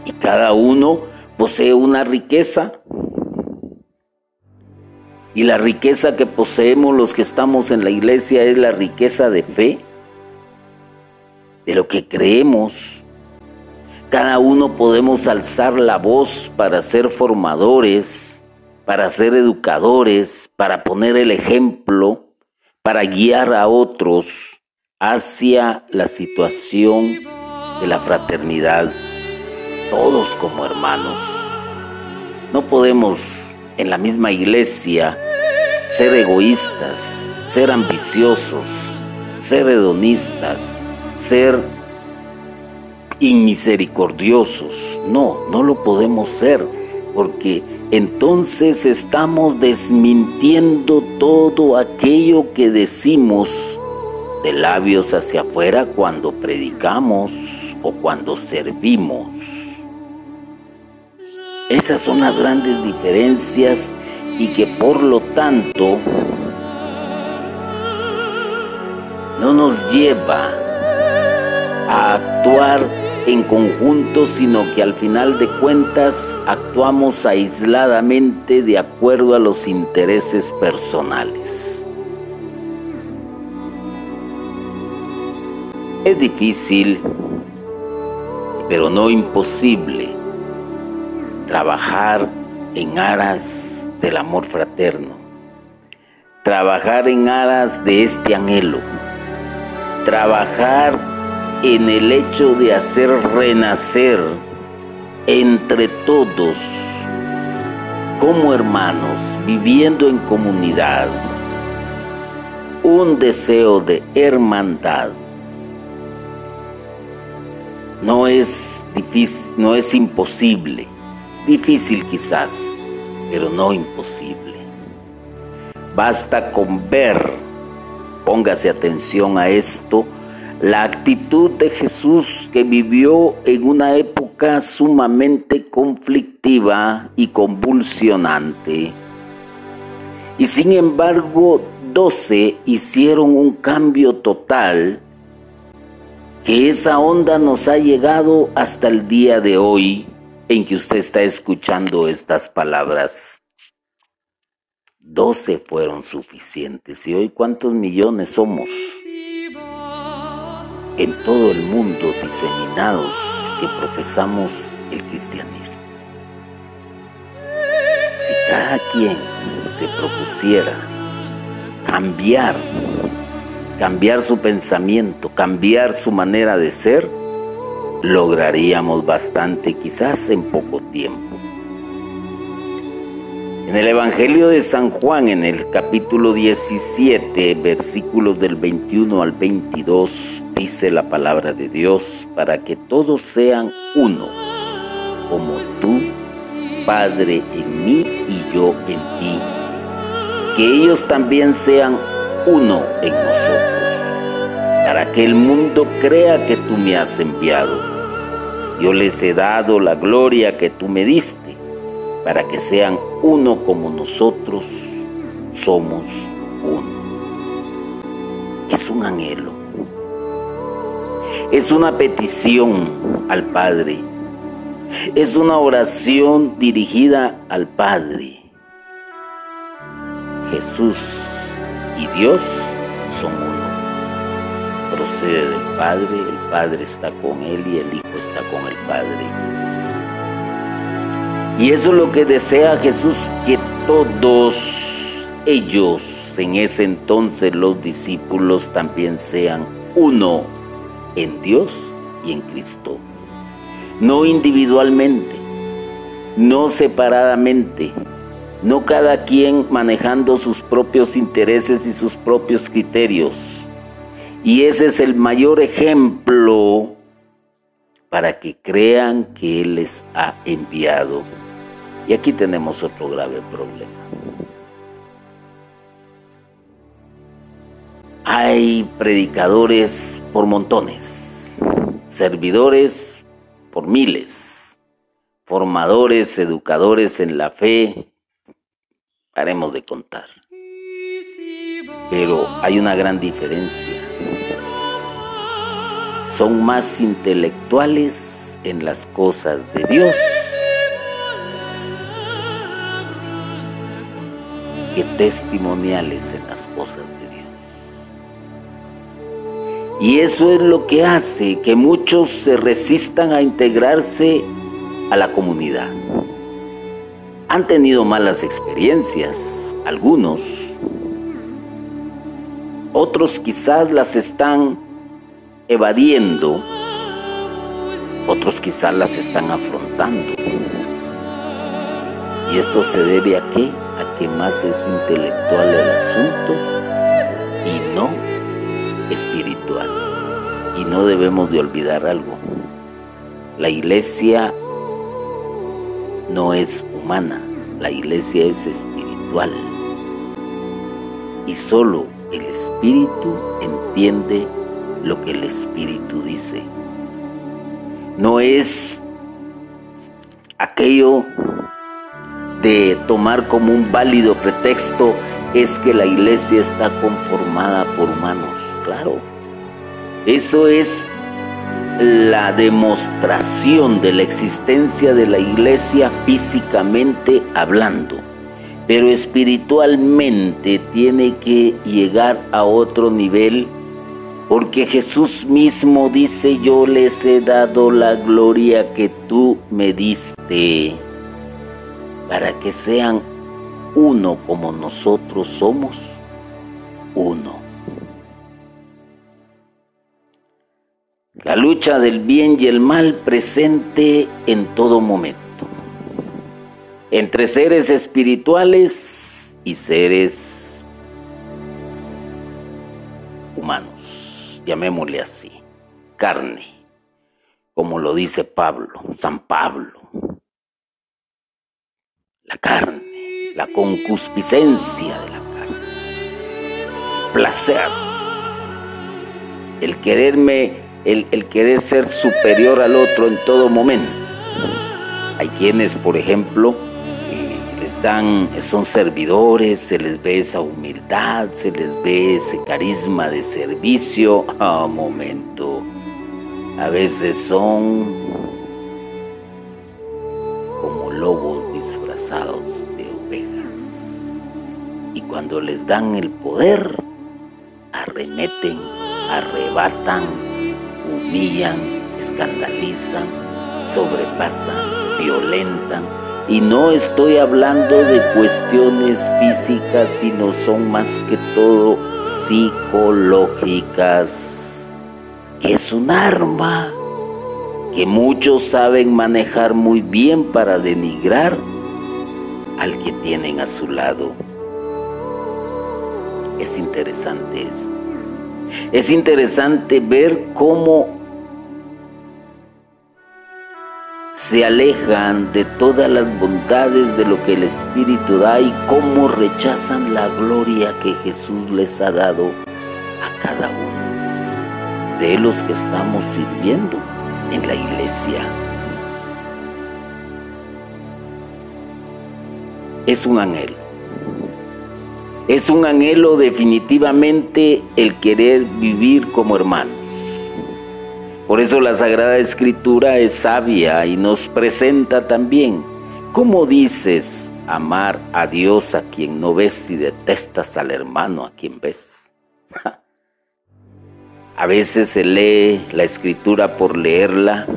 Y 0.06 0.12
cada 0.12 0.54
uno 0.54 1.00
posee 1.38 1.74
una 1.74 2.04
riqueza. 2.04 2.74
Y 5.36 5.44
la 5.44 5.58
riqueza 5.58 6.16
que 6.16 6.26
poseemos 6.26 6.96
los 6.96 7.14
que 7.14 7.22
estamos 7.22 7.72
en 7.72 7.84
la 7.84 7.90
iglesia 7.90 8.44
es 8.44 8.58
la 8.58 8.72
riqueza 8.72 9.30
de 9.30 9.44
fe, 9.44 9.80
de 11.66 11.76
lo 11.76 11.88
que 11.88 12.08
creemos, 12.08 13.04
cada 14.14 14.38
uno 14.38 14.76
podemos 14.76 15.28
alzar 15.28 15.80
la 15.80 15.98
voz 15.98 16.52
para 16.56 16.84
ser 16.84 17.10
formadores, 17.10 18.44
para 18.86 19.10
ser 19.10 19.34
educadores, 19.34 20.52
para 20.56 20.84
poner 20.84 21.18
el 21.18 21.32
ejemplo, 21.32 22.28
para 22.84 23.06
guiar 23.06 23.56
a 23.56 23.68
otros 23.68 24.62
hacia 25.00 25.84
la 25.90 26.06
situación 26.06 27.24
de 27.82 27.88
la 27.88 28.00
fraternidad, 28.02 28.94
todos 29.90 30.36
como 30.36 30.64
hermanos. 30.64 31.20
No 32.54 32.68
podemos 32.68 33.43
en 33.78 33.90
la 33.90 33.98
misma 33.98 34.32
iglesia 34.32 35.18
ser 35.90 36.14
egoístas, 36.14 37.28
ser 37.44 37.70
ambiciosos, 37.70 38.70
ser 39.40 39.68
hedonistas, 39.68 40.86
ser 41.18 41.64
inmisericordiosos. 43.20 45.00
No, 45.08 45.48
no 45.52 45.62
lo 45.62 45.84
podemos 45.84 46.30
ser, 46.30 46.66
porque 47.14 47.64
entonces 47.92 48.86
estamos 48.86 49.60
desmintiendo 49.60 51.04
todo 51.20 51.78
aquello 51.78 52.54
que 52.54 52.72
decimos 52.72 53.80
de 54.44 54.54
labios 54.54 55.14
hacia 55.14 55.42
afuera 55.42 55.86
cuando 55.86 56.32
predicamos 56.32 57.32
o 57.84 57.92
cuando 57.92 58.36
servimos. 58.36 59.28
Esas 61.74 62.02
son 62.02 62.20
las 62.20 62.38
grandes 62.38 62.84
diferencias 62.84 63.96
y 64.38 64.50
que 64.50 64.68
por 64.68 65.02
lo 65.02 65.22
tanto 65.34 65.98
no 69.42 69.54
nos 69.54 69.92
lleva 69.92 70.52
a 71.90 72.14
actuar 72.14 72.88
en 73.26 73.42
conjunto, 73.42 74.28
sino 74.28 74.72
que 74.76 74.84
al 74.84 74.94
final 74.94 75.40
de 75.40 75.50
cuentas 75.62 76.38
actuamos 76.46 77.26
aisladamente 77.26 78.62
de 78.62 78.78
acuerdo 78.78 79.34
a 79.34 79.40
los 79.40 79.68
intereses 79.68 80.52
personales. 80.62 81.88
Es 86.06 86.20
difícil, 86.20 87.02
pero 88.70 88.92
no 88.92 89.10
imposible, 89.10 90.13
trabajar 91.54 92.28
en 92.74 92.98
aras 92.98 93.92
del 94.02 94.18
amor 94.18 94.44
fraterno, 94.44 95.12
trabajar 96.44 97.08
en 97.08 97.30
aras 97.30 97.86
de 97.86 98.02
este 98.02 98.34
anhelo, 98.34 98.80
trabajar 100.04 101.00
en 101.62 101.90
el 101.90 102.12
hecho 102.12 102.56
de 102.56 102.74
hacer 102.74 103.08
renacer 103.36 104.20
entre 105.28 105.90
todos 106.08 106.58
como 108.20 108.52
hermanos, 108.52 109.38
viviendo 109.46 110.10
en 110.10 110.18
comunidad, 110.18 111.08
un 112.82 113.20
deseo 113.20 113.80
de 113.80 114.02
hermandad. 114.16 115.10
No 118.02 118.26
es 118.26 118.88
difícil, 118.96 119.54
no 119.56 119.76
es 119.76 119.94
imposible, 119.94 120.88
difícil 121.46 122.06
quizás, 122.06 122.76
pero 123.32 123.50
no 123.50 123.74
imposible. 123.74 124.54
Basta 125.96 126.52
con 126.52 126.90
ver, 126.90 127.34
póngase 128.26 128.70
atención 128.70 129.38
a 129.38 129.48
esto, 129.48 130.06
la 130.62 130.84
actitud 130.84 131.52
de 131.52 131.70
Jesús 131.70 132.50
que 132.52 132.64
vivió 132.64 133.36
en 133.46 133.68
una 133.68 133.96
época 133.96 134.62
sumamente 134.62 135.68
conflictiva 135.70 137.10
y 137.16 137.28
convulsionante. 137.28 138.94
Y 140.38 140.46
sin 140.48 140.72
embargo, 140.72 141.62
doce 141.94 142.58
hicieron 142.66 143.36
un 143.36 143.52
cambio 143.52 144.16
total 144.16 145.00
que 146.44 146.70
esa 146.70 146.98
onda 147.00 147.38
nos 147.38 147.68
ha 147.68 147.78
llegado 147.78 148.50
hasta 148.56 148.88
el 148.88 149.08
día 149.08 149.40
de 149.40 149.58
hoy 149.58 150.08
en 150.54 150.66
que 150.66 150.76
usted 150.76 150.98
está 150.98 151.22
escuchando 151.22 152.08
estas 152.08 152.48
palabras. 152.48 153.42
Doce 155.00 155.58
fueron 155.58 156.04
suficientes. 156.04 157.08
¿Y 157.08 157.16
hoy 157.16 157.30
cuántos 157.30 157.74
millones 157.74 158.30
somos? 158.30 158.70
en 160.98 161.24
todo 161.24 161.50
el 161.50 161.64
mundo 161.64 162.14
diseminados 162.22 163.16
que 163.60 163.68
profesamos 163.68 164.76
el 164.92 165.04
cristianismo. 165.06 165.82
Si 168.16 168.34
cada 168.48 168.80
quien 168.92 169.18
se 169.70 169.88
propusiera 169.88 170.78
cambiar, 171.86 172.56
cambiar 173.80 174.22
su 174.22 174.38
pensamiento, 174.38 175.30
cambiar 175.30 175.94
su 175.94 176.12
manera 176.12 176.58
de 176.58 176.70
ser, 176.70 177.10
lograríamos 178.04 179.06
bastante 179.06 179.74
quizás 179.76 180.30
en 180.30 180.44
poco 180.44 180.82
tiempo. 180.92 181.38
En 183.66 183.78
el 183.78 183.88
Evangelio 183.88 184.50
de 184.50 184.60
San 184.60 184.92
Juan, 184.92 185.30
en 185.30 185.46
el 185.46 185.70
capítulo 185.70 186.34
17, 186.34 187.56
versículos 187.56 188.38
del 188.40 188.58
21 188.58 189.22
al 189.22 189.32
22, 189.32 190.44
dice 190.54 190.92
la 190.92 191.08
palabra 191.08 191.54
de 191.54 191.70
Dios, 191.70 192.28
para 192.36 192.58
que 192.58 192.76
todos 192.76 193.22
sean 193.22 193.72
uno, 193.96 194.28
como 195.30 195.60
tú, 195.80 196.02
Padre, 196.86 197.42
en 197.56 197.86
mí 197.86 198.06
y 198.28 198.54
yo 198.54 198.76
en 198.86 199.00
ti, 199.20 199.40
que 200.58 200.66
ellos 200.66 201.08
también 201.08 201.54
sean 201.54 201.98
uno 202.46 202.84
en 203.02 203.14
nosotros, 203.14 203.92
para 204.86 205.10
que 205.14 205.24
el 205.24 205.36
mundo 205.36 205.88
crea 206.02 206.46
que 206.46 206.58
tú 206.58 206.78
me 206.78 206.98
has 206.98 207.18
enviado. 207.22 207.93
Yo 208.84 208.92
les 208.92 209.24
he 209.24 209.34
dado 209.34 209.80
la 209.80 209.96
gloria 209.96 210.58
que 210.58 210.70
tú 210.70 210.90
me 210.90 211.06
diste 211.06 211.56
para 212.26 212.50
que 212.50 212.58
sean 212.58 213.00
uno 213.22 213.64
como 213.64 213.90
nosotros 213.90 214.66
somos 215.54 216.06
uno. 216.62 218.04
Es 218.70 218.90
un 218.90 219.06
anhelo, 219.06 219.54
es 221.50 221.72
una 221.72 221.98
petición 221.98 223.26
al 223.30 223.46
Padre, 223.46 224.00
es 225.16 225.38
una 225.38 225.58
oración 225.60 226.60
dirigida 226.60 227.40
al 227.48 227.70
Padre. 227.70 228.42
Jesús 230.52 230.98
y 231.98 232.06
Dios 232.20 232.42
son 233.22 233.32
uno. 233.32 234.94
Procede 234.94 235.52
del 235.52 235.78
Padre, 235.78 236.33
Padre 236.54 236.84
está 236.84 237.10
con 237.20 237.42
Él 237.42 237.64
y 237.66 237.80
el 237.80 237.92
Hijo 237.96 238.16
está 238.16 238.42
con 238.52 238.68
el 238.68 238.76
Padre. 238.88 239.26
Y 241.58 241.72
eso 241.72 241.90
es 241.90 241.98
lo 241.98 242.12
que 242.12 242.26
desea 242.26 242.78
Jesús, 242.78 243.34
que 243.44 243.58
todos 243.88 245.34
ellos, 245.48 246.38
en 246.38 246.54
ese 246.54 246.84
entonces 246.84 247.56
los 247.56 247.82
discípulos, 247.82 248.70
también 248.70 249.18
sean 249.18 249.66
uno 249.96 250.44
en 251.16 251.42
Dios 251.42 251.98
y 252.24 252.34
en 252.34 252.42
Cristo. 252.42 253.00
No 254.00 254.24
individualmente, 254.24 255.36
no 256.38 256.70
separadamente, 256.70 257.92
no 258.62 258.86
cada 258.86 259.26
quien 259.26 259.66
manejando 259.72 260.38
sus 260.38 260.62
propios 260.62 261.18
intereses 261.18 261.88
y 261.88 261.94
sus 261.94 262.16
propios 262.16 262.70
criterios. 262.70 263.63
Y 264.44 264.64
ese 264.64 264.88
es 264.88 265.00
el 265.00 265.16
mayor 265.16 265.62
ejemplo 265.62 266.98
para 268.10 268.40
que 268.40 268.58
crean 268.58 269.34
que 269.34 269.62
Él 269.62 269.76
les 269.76 270.04
ha 270.14 270.36
enviado. 270.44 271.24
Y 272.08 272.14
aquí 272.14 272.34
tenemos 272.34 272.84
otro 272.84 273.10
grave 273.10 273.42
problema. 273.50 273.92
Hay 278.26 278.84
predicadores 278.98 280.22
por 280.34 280.46
montones, 280.46 281.60
servidores 282.04 283.26
por 283.72 283.88
miles, 283.88 284.80
formadores, 285.46 286.38
educadores 286.38 287.20
en 287.20 287.38
la 287.38 287.50
fe, 287.50 288.12
haremos 289.34 289.74
de 289.74 289.84
contar. 289.84 290.26
Pero 292.10 292.48
hay 292.62 292.78
una 292.78 292.96
gran 292.96 293.20
diferencia. 293.20 294.13
Son 296.36 296.64
más 296.64 297.00
intelectuales 297.00 298.58
en 298.64 298.84
las 298.84 299.06
cosas 299.06 299.72
de 299.72 299.84
Dios 299.84 300.16
que 304.96 305.04
testimoniales 305.16 306.34
en 306.34 306.48
las 306.48 306.68
cosas 306.70 307.04
de 307.20 307.30
Dios. 307.30 307.46
Y 310.02 310.22
eso 310.22 310.52
es 310.52 310.60
lo 310.60 310.88
que 310.88 311.06
hace 311.06 311.60
que 311.60 311.76
muchos 311.76 312.32
se 312.32 312.58
resistan 312.58 313.32
a 313.32 313.44
integrarse 313.44 314.44
a 315.12 315.18
la 315.18 315.34
comunidad. 315.34 315.92
Han 317.48 317.68
tenido 317.68 318.06
malas 318.06 318.44
experiencias, 318.44 319.76
algunos. 319.86 320.42
Otros 322.92 323.40
quizás 323.40 323.92
las 323.92 324.16
están 324.16 324.93
evadiendo, 325.74 326.64
otros 328.28 328.62
quizás 328.62 328.94
las 328.94 329.18
están 329.18 329.52
afrontando. 329.52 330.34
¿Y 332.52 332.58
esto 332.58 332.84
se 332.84 333.04
debe 333.04 333.38
a 333.38 333.50
qué? 333.50 333.70
A 333.98 334.16
que 334.18 334.28
más 334.28 334.64
es 334.64 334.88
intelectual 334.88 335.68
el 335.70 335.90
asunto 335.90 336.54
y 337.66 337.96
no 337.96 338.10
espiritual. 339.10 339.90
Y 340.78 340.86
no 340.86 341.06
debemos 341.06 341.50
de 341.52 341.60
olvidar 341.60 342.06
algo. 342.06 342.38
La 343.58 343.70
iglesia 343.70 344.54
no 346.30 346.54
es 346.54 346.86
humana, 346.94 347.42
la 347.80 347.92
iglesia 347.92 348.46
es 348.46 348.66
espiritual. 348.68 349.52
Y 351.48 351.56
solo 351.56 352.06
el 352.32 352.42
espíritu 352.42 353.36
entiende 353.62 354.48
lo 355.04 355.22
que 355.22 355.32
el 355.32 355.44
espíritu 355.44 356.22
dice. 356.22 356.64
No 358.18 358.40
es 358.40 359.04
aquello 360.58 361.26
de 362.62 362.98
tomar 363.08 363.48
como 363.48 363.74
un 363.74 363.92
válido 363.92 364.36
pretexto 364.36 365.14
es 365.54 365.78
que 365.80 365.94
la 365.94 366.06
iglesia 366.06 366.62
está 366.62 366.90
conformada 367.02 367.86
por 367.98 368.10
humanos. 368.10 368.58
Claro, 368.84 369.18
eso 370.26 370.68
es 370.68 371.10
la 372.00 372.52
demostración 372.54 374.02
de 374.02 374.14
la 374.14 374.24
existencia 374.24 375.14
de 375.14 375.28
la 375.28 375.38
iglesia 375.38 376.10
físicamente 376.26 377.44
hablando, 377.54 378.18
pero 378.88 379.10
espiritualmente 379.10 380.80
tiene 380.92 381.36
que 381.38 381.76
llegar 381.86 382.40
a 382.52 382.64
otro 382.64 383.12
nivel 383.12 383.68
porque 384.50 384.86
Jesús 384.86 385.46
mismo 385.46 386.10
dice, 386.10 386.60
yo 386.60 386.86
les 386.86 387.26
he 387.26 387.42
dado 387.42 387.90
la 387.92 388.16
gloria 388.16 388.94
que 388.94 389.10
tú 389.28 389.58
me 389.72 389.94
diste 389.94 390.96
para 392.28 392.58
que 392.60 392.72
sean 392.72 393.22
uno 393.96 394.38
como 394.46 394.72
nosotros 394.72 395.48
somos 395.48 396.20
uno. 397.16 397.62
La 401.44 401.56
lucha 401.56 402.00
del 402.00 402.20
bien 402.22 402.58
y 402.60 402.68
el 402.68 402.80
mal 402.80 403.16
presente 403.16 404.28
en 404.48 404.66
todo 404.76 405.02
momento, 405.02 405.68
entre 407.12 407.48
seres 407.48 407.90
espirituales 407.90 409.58
y 409.64 409.74
seres 409.74 410.73
llamémosle 414.66 415.20
así, 415.22 415.52
carne, 416.18 416.86
como 417.74 418.00
lo 418.00 418.14
dice 418.14 418.44
Pablo, 418.44 419.02
San 419.16 419.40
Pablo. 419.40 420.00
La 422.44 422.58
carne, 422.58 423.50
la 423.56 423.68
concupiscencia 423.68 425.20
de 425.22 425.30
la 425.30 425.40
carne, 425.40 426.88
placer, 427.34 427.90
el 429.82 430.00
quererme, 430.02 430.78
el, 431.06 431.28
el 431.32 431.48
querer 431.50 431.82
ser 431.82 432.06
superior 432.06 432.82
al 432.82 432.96
otro 432.96 433.28
en 433.28 433.44
todo 433.46 433.70
momento. 433.70 434.12
Hay 435.40 435.50
quienes, 435.50 435.96
por 435.96 436.16
ejemplo, 436.16 436.93
les 437.84 438.02
dan, 438.02 438.50
son 438.62 438.86
servidores, 438.86 439.78
se 439.78 439.98
les 439.98 440.22
ve 440.22 440.38
esa 440.38 440.62
humildad, 440.62 441.50
se 441.52 441.70
les 441.70 441.94
ve 442.02 442.36
ese 442.36 442.58
carisma 442.64 443.28
de 443.28 443.42
servicio. 443.42 444.46
A 444.58 444.88
momento, 444.88 445.84
a 446.80 446.88
veces 446.88 447.36
son 447.36 448.06
como 450.80 451.12
lobos 451.12 451.74
disfrazados 451.74 452.88
de 452.96 453.06
ovejas. 453.28 454.78
Y 455.14 455.20
cuando 455.20 455.60
les 455.60 455.86
dan 455.86 456.16
el 456.16 456.30
poder, 456.30 457.04
arremeten, 457.92 458.80
arrebatan, 459.30 460.24
humillan, 461.12 461.80
escandalizan, 462.18 463.28
sobrepasan, 463.86 465.18
violentan. 465.20 466.23
Y 466.50 466.60
no 466.60 466.92
estoy 466.92 467.38
hablando 467.38 468.04
de 468.04 468.22
cuestiones 468.34 469.32
físicas, 469.40 470.10
sino 470.10 470.52
son 470.52 470.92
más 470.92 471.24
que 471.30 471.38
todo 471.56 471.98
psicológicas, 472.22 474.92
que 475.62 475.72
es 475.74 475.94
un 475.94 476.12
arma 476.12 476.92
que 477.96 478.06
muchos 478.06 478.64
saben 478.64 479.14
manejar 479.14 479.74
muy 479.74 480.02
bien 480.02 480.52
para 480.52 480.80
denigrar 480.80 481.58
al 482.78 483.00
que 483.00 483.14
tienen 483.24 483.62
a 483.62 483.68
su 483.68 483.88
lado. 483.88 484.34
Es 486.60 486.78
interesante 486.78 487.70
esto. 487.72 487.94
Es 488.92 489.10
interesante 489.12 490.02
ver 490.02 490.48
cómo 490.54 491.23
se 494.34 494.66
alejan 494.66 495.52
de 495.52 495.64
todas 495.64 496.10
las 496.10 496.28
bondades 496.40 497.16
de 497.18 497.24
lo 497.24 497.42
que 497.44 497.54
el 497.54 497.64
Espíritu 497.64 498.40
da 498.40 498.60
y 498.60 498.74
cómo 498.88 499.28
rechazan 499.28 500.16
la 500.16 500.28
gloria 500.28 500.98
que 501.04 501.14
Jesús 501.24 501.70
les 501.70 502.02
ha 502.02 502.12
dado 502.12 502.48
a 503.22 503.44
cada 503.44 503.70
uno 503.70 505.20
de 505.20 505.38
los 505.38 505.62
que 505.64 505.74
estamos 505.74 506.24
sirviendo 506.24 506.98
en 507.52 507.68
la 507.68 507.76
iglesia. 507.76 508.42
Es 513.06 513.28
un 513.28 513.38
anhelo. 513.38 513.76
Es 515.48 515.70
un 515.70 515.86
anhelo 515.86 516.38
definitivamente 516.38 517.84
el 517.98 518.20
querer 518.20 518.64
vivir 518.64 519.32
como 519.32 519.56
hermanos. 519.56 520.03
Por 521.54 521.62
eso 521.62 521.80
la 521.80 521.94
Sagrada 521.94 522.40
Escritura 522.40 523.20
es 523.20 523.32
sabia 523.32 524.08
y 524.08 524.18
nos 524.18 524.48
presenta 524.48 525.28
también 525.28 525.86
cómo 526.32 526.66
dices 526.66 527.52
amar 527.68 528.20
a 528.34 528.48
Dios 528.48 528.96
a 528.96 529.04
quien 529.04 529.40
no 529.40 529.54
ves 529.54 529.92
y 529.92 529.98
detestas 529.98 530.78
al 530.78 530.90
hermano 530.90 531.46
a 531.46 531.52
quien 531.52 531.80
ves. 531.80 532.34
A 534.58 534.66
veces 534.66 535.10
se 535.10 535.24
lee 535.24 535.86
la 535.92 536.04
escritura 536.04 536.76
por 536.76 536.98
leerla 536.98 537.68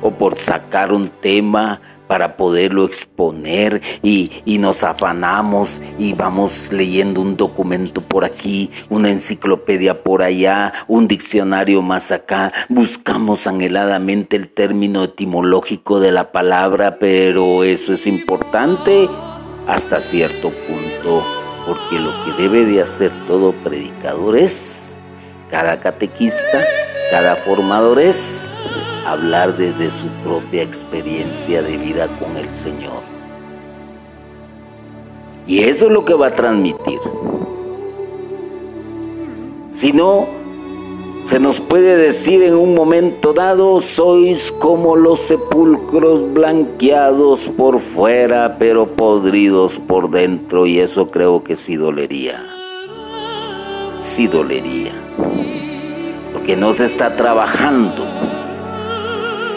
o 0.00 0.12
por 0.12 0.38
sacar 0.38 0.90
un 0.90 1.10
tema 1.10 1.82
para 2.06 2.36
poderlo 2.36 2.84
exponer 2.84 3.82
y, 4.02 4.30
nos 4.56 4.84
afanamos 4.84 5.82
y 5.98 6.14
vamos 6.14 6.72
leyendo 6.72 7.20
un 7.20 7.36
documento 7.36 8.00
por 8.00 8.24
aquí, 8.24 8.70
una 8.88 9.10
enciclopedia 9.10 10.02
por 10.02 10.22
allá, 10.22 10.72
un 10.88 11.06
diccionario 11.06 11.82
más 11.82 12.10
acá, 12.10 12.52
buscamos 12.68 13.46
anheladamente 13.46 14.36
el 14.36 14.48
término 14.48 15.04
etimológico 15.04 16.00
de 16.00 16.10
la 16.10 16.32
palabra, 16.32 16.98
pero 16.98 17.64
eso 17.64 17.92
es 17.92 18.06
importante 18.06 19.08
hasta 19.66 20.00
cierto 20.00 20.50
punto, 20.66 21.24
porque 21.66 21.98
lo 21.98 22.12
que 22.24 22.42
debe 22.42 22.64
de 22.64 22.80
hacer 22.80 23.12
todo 23.26 23.52
predicador 23.62 24.36
es, 24.36 24.98
cada 25.50 25.80
catequista, 25.80 26.64
cada 27.10 27.36
formador 27.36 28.00
es 28.00 28.54
hablar 29.06 29.56
desde 29.56 29.90
su 29.90 30.06
propia 30.24 30.62
experiencia 30.62 31.62
de 31.62 31.76
vida 31.76 32.08
con 32.18 32.36
el 32.36 32.52
Señor. 32.52 33.02
Y 35.46 35.60
eso 35.60 35.86
es 35.86 35.92
lo 35.92 36.04
que 36.04 36.14
va 36.14 36.28
a 36.28 36.34
transmitir. 36.34 36.98
Si 39.70 39.92
no, 39.92 40.26
se 41.22 41.38
nos 41.38 41.60
puede 41.60 41.96
decir 41.96 42.42
en 42.42 42.54
un 42.54 42.74
momento 42.74 43.32
dado, 43.32 43.80
sois 43.80 44.50
como 44.50 44.96
los 44.96 45.20
sepulcros 45.20 46.32
blanqueados 46.32 47.48
por 47.50 47.78
fuera, 47.80 48.56
pero 48.58 48.86
podridos 48.86 49.78
por 49.78 50.10
dentro, 50.10 50.66
y 50.66 50.80
eso 50.80 51.10
creo 51.10 51.44
que 51.44 51.54
sí 51.54 51.76
dolería. 51.76 52.55
Sí 54.06 54.28
dolería. 54.28 54.92
Porque 56.32 56.54
no 56.54 56.72
se 56.72 56.84
está 56.84 57.16
trabajando 57.16 58.06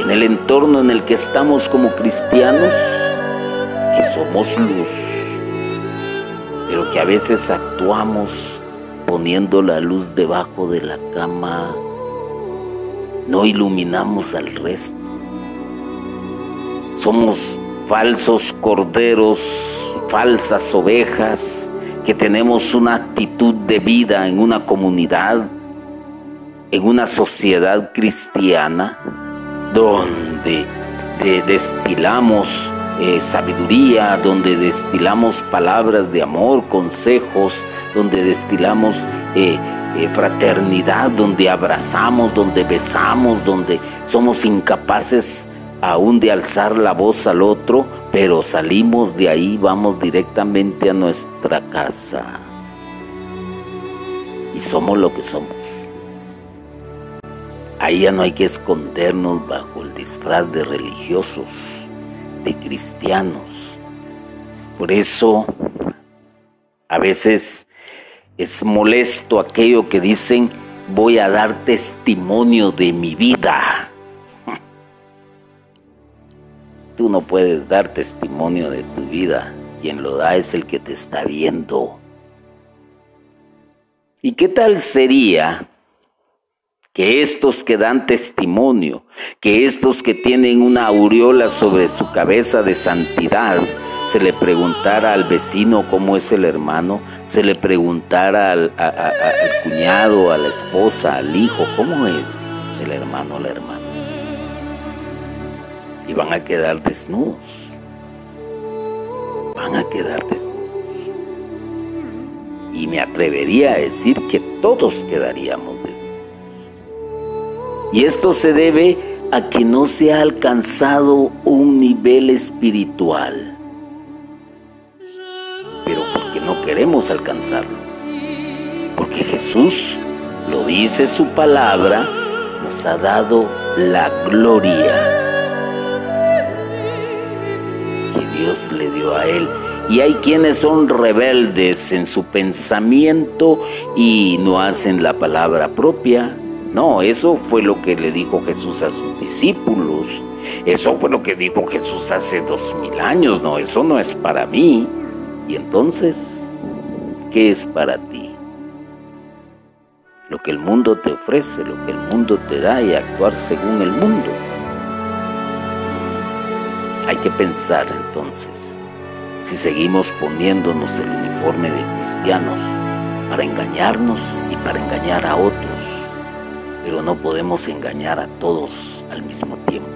en 0.01 0.09
el 0.09 0.23
entorno 0.23 0.79
en 0.79 0.89
el 0.89 1.03
que 1.03 1.13
estamos 1.13 1.69
como 1.69 1.93
cristianos, 1.93 2.73
que 3.95 4.03
somos 4.15 4.57
luz, 4.57 4.89
pero 6.67 6.89
que 6.91 6.99
a 6.99 7.05
veces 7.05 7.51
actuamos 7.51 8.63
poniendo 9.05 9.61
la 9.61 9.79
luz 9.81 10.15
debajo 10.15 10.67
de 10.67 10.81
la 10.81 10.97
cama, 11.13 11.75
no 13.27 13.45
iluminamos 13.45 14.33
al 14.33 14.55
resto. 14.55 14.97
Somos 16.95 17.59
falsos 17.87 18.51
corderos, 18.61 19.95
falsas 20.07 20.73
ovejas, 20.73 21.71
que 22.05 22.13
tenemos 22.13 22.73
una 22.73 22.95
actitud 22.95 23.53
de 23.53 23.79
vida 23.79 24.27
en 24.27 24.39
una 24.39 24.65
comunidad, 24.65 25.47
en 26.71 26.83
una 26.83 27.05
sociedad 27.05 27.91
cristiana, 27.93 28.97
donde 29.73 30.65
destilamos 31.45 32.73
eh, 33.01 33.21
sabiduría, 33.21 34.17
donde 34.17 34.57
destilamos 34.57 35.41
palabras 35.51 36.11
de 36.11 36.21
amor, 36.21 36.67
consejos, 36.67 37.65
donde 37.95 38.23
destilamos 38.23 39.07
eh, 39.35 39.57
eh, 39.97 40.09
fraternidad, 40.13 41.11
donde 41.11 41.49
abrazamos, 41.49 42.33
donde 42.33 42.63
besamos, 42.63 43.43
donde 43.45 43.79
somos 44.05 44.43
incapaces 44.45 45.49
aún 45.81 46.19
de 46.19 46.31
alzar 46.31 46.77
la 46.77 46.93
voz 46.93 47.27
al 47.27 47.41
otro, 47.41 47.85
pero 48.11 48.43
salimos 48.43 49.15
de 49.15 49.29
ahí, 49.29 49.57
vamos 49.57 49.99
directamente 49.99 50.89
a 50.89 50.93
nuestra 50.93 51.61
casa. 51.69 52.39
Y 54.53 54.59
somos 54.59 54.97
lo 54.97 55.13
que 55.13 55.21
somos. 55.21 55.55
Ahí 57.79 58.01
ya 58.01 58.11
no 58.11 58.23
hay 58.23 58.33
que 58.33 58.43
escondernos 58.43 59.47
bajo 59.47 59.83
el 59.83 59.93
disfraz 59.93 60.51
de 60.51 60.65
religiosos, 60.65 61.89
de 62.43 62.53
cristianos. 62.55 63.79
Por 64.77 64.91
eso 64.91 65.45
a 66.89 66.99
veces 66.99 67.67
es 68.37 68.63
molesto 68.63 69.39
aquello 69.39 69.87
que 69.87 70.01
dicen, 70.01 70.49
voy 70.93 71.19
a 71.19 71.29
dar 71.29 71.63
testimonio 71.63 72.71
de 72.71 72.91
mi 72.91 73.15
vida. 73.15 73.88
Tú 76.99 77.07
no 77.07 77.21
puedes 77.21 77.69
dar 77.69 77.93
testimonio 77.93 78.69
de 78.69 78.83
tu 78.83 79.03
vida. 79.03 79.53
Quien 79.81 80.03
lo 80.03 80.17
da 80.17 80.35
es 80.35 80.53
el 80.53 80.65
que 80.65 80.79
te 80.79 80.91
está 80.91 81.23
viendo. 81.23 81.97
¿Y 84.21 84.33
qué 84.33 84.49
tal 84.49 84.77
sería 84.77 85.69
que 86.91 87.21
estos 87.21 87.63
que 87.63 87.77
dan 87.77 88.05
testimonio, 88.05 89.05
que 89.39 89.65
estos 89.65 90.03
que 90.03 90.13
tienen 90.13 90.61
una 90.61 90.87
aureola 90.87 91.47
sobre 91.47 91.87
su 91.87 92.11
cabeza 92.11 92.63
de 92.63 92.73
santidad, 92.73 93.61
se 94.05 94.19
le 94.19 94.33
preguntara 94.33 95.13
al 95.13 95.23
vecino 95.23 95.89
cómo 95.89 96.17
es 96.17 96.33
el 96.33 96.43
hermano, 96.43 96.99
se 97.27 97.43
le 97.43 97.55
preguntara 97.55 98.51
al, 98.51 98.73
cuñado, 99.63 100.33
a 100.33 100.37
la 100.37 100.49
esposa, 100.49 101.15
al 101.15 101.33
hijo, 101.33 101.65
cómo 101.77 102.07
es 102.07 102.73
el 102.81 102.91
hermano 102.91 103.35
o 103.35 103.39
la 103.39 103.47
hermana. 103.47 103.88
Y 106.09 106.13
van 106.13 106.33
a 106.33 106.43
quedar 106.43 106.81
desnudos. 106.81 107.69
Van 109.55 109.75
a 109.75 109.87
quedar 109.89 110.25
desnudos. 110.27 111.11
Y 112.73 112.87
me 112.87 112.99
atrevería 112.99 113.73
a 113.73 113.77
decir 113.77 114.19
que 114.27 114.39
todos 114.59 115.05
quedaríamos 115.05 115.77
desnudos. 115.83 115.99
Y 117.93 118.05
esto 118.05 118.33
se 118.33 118.53
debe 118.53 118.97
a 119.31 119.49
que 119.49 119.63
no 119.63 119.85
se 119.85 120.11
ha 120.11 120.21
alcanzado 120.21 121.31
un 121.45 121.79
nivel 121.79 122.31
espiritual. 122.31 123.55
Pero 125.85 126.01
porque 126.11 126.41
no 126.41 126.59
queremos 126.63 127.11
alcanzarlo. 127.11 127.77
Porque 128.97 129.23
Jesús, 129.23 129.99
lo 130.49 130.65
dice 130.65 131.05
su 131.05 131.27
palabra, 131.27 132.09
nos 132.63 132.83
ha 132.87 132.97
dado 132.97 133.47
la 133.77 134.09
gloria 134.25 135.28
Dios 138.39 138.71
le 138.71 138.89
dio 138.91 139.15
a 139.15 139.25
Él. 139.25 139.47
Y 139.89 140.01
hay 140.01 140.13
quienes 140.15 140.57
son 140.57 140.87
rebeldes 140.87 141.91
en 141.91 142.05
su 142.05 142.23
pensamiento 142.23 143.59
y 143.95 144.37
no 144.39 144.61
hacen 144.61 145.01
la 145.01 145.13
palabra 145.13 145.69
propia, 145.69 146.35
no, 146.73 147.01
eso 147.01 147.35
fue 147.35 147.63
lo 147.63 147.81
que 147.81 147.95
le 147.95 148.11
dijo 148.11 148.43
Jesús 148.45 148.83
a 148.83 148.91
sus 148.91 149.19
discípulos. 149.19 150.05
Eso 150.65 150.97
fue 150.99 151.09
lo 151.09 151.23
que 151.23 151.35
dijo 151.35 151.65
Jesús 151.65 152.11
hace 152.11 152.41
dos 152.41 152.75
mil 152.79 152.99
años. 152.99 153.41
No, 153.41 153.57
eso 153.57 153.83
no 153.83 153.97
es 153.97 154.13
para 154.13 154.45
mí. 154.45 154.87
Y 155.47 155.55
entonces, 155.55 156.55
¿qué 157.31 157.49
es 157.49 157.65
para 157.65 157.97
ti? 158.09 158.35
Lo 160.29 160.37
que 160.37 160.51
el 160.51 160.59
mundo 160.59 160.95
te 160.99 161.11
ofrece, 161.13 161.63
lo 161.63 161.85
que 161.85 161.91
el 161.91 161.97
mundo 161.97 162.37
te 162.47 162.59
da 162.59 162.83
y 162.83 162.93
actuar 162.93 163.33
según 163.33 163.81
el 163.81 163.91
mundo. 163.91 164.29
Hay 167.09 167.17
que 167.17 167.31
pensar 167.31 167.87
entonces 167.89 168.79
si 169.41 169.55
seguimos 169.55 170.11
poniéndonos 170.19 170.99
el 170.99 171.09
uniforme 171.09 171.71
de 171.71 171.83
cristianos 171.95 172.61
para 173.31 173.43
engañarnos 173.43 174.43
y 174.51 174.55
para 174.57 174.77
engañar 174.77 175.25
a 175.25 175.35
otros 175.35 176.07
pero 176.83 177.01
no 177.01 177.15
podemos 177.15 177.67
engañar 177.67 178.19
a 178.19 178.27
todos 178.39 179.03
al 179.09 179.23
mismo 179.23 179.57
tiempo. 179.67 179.89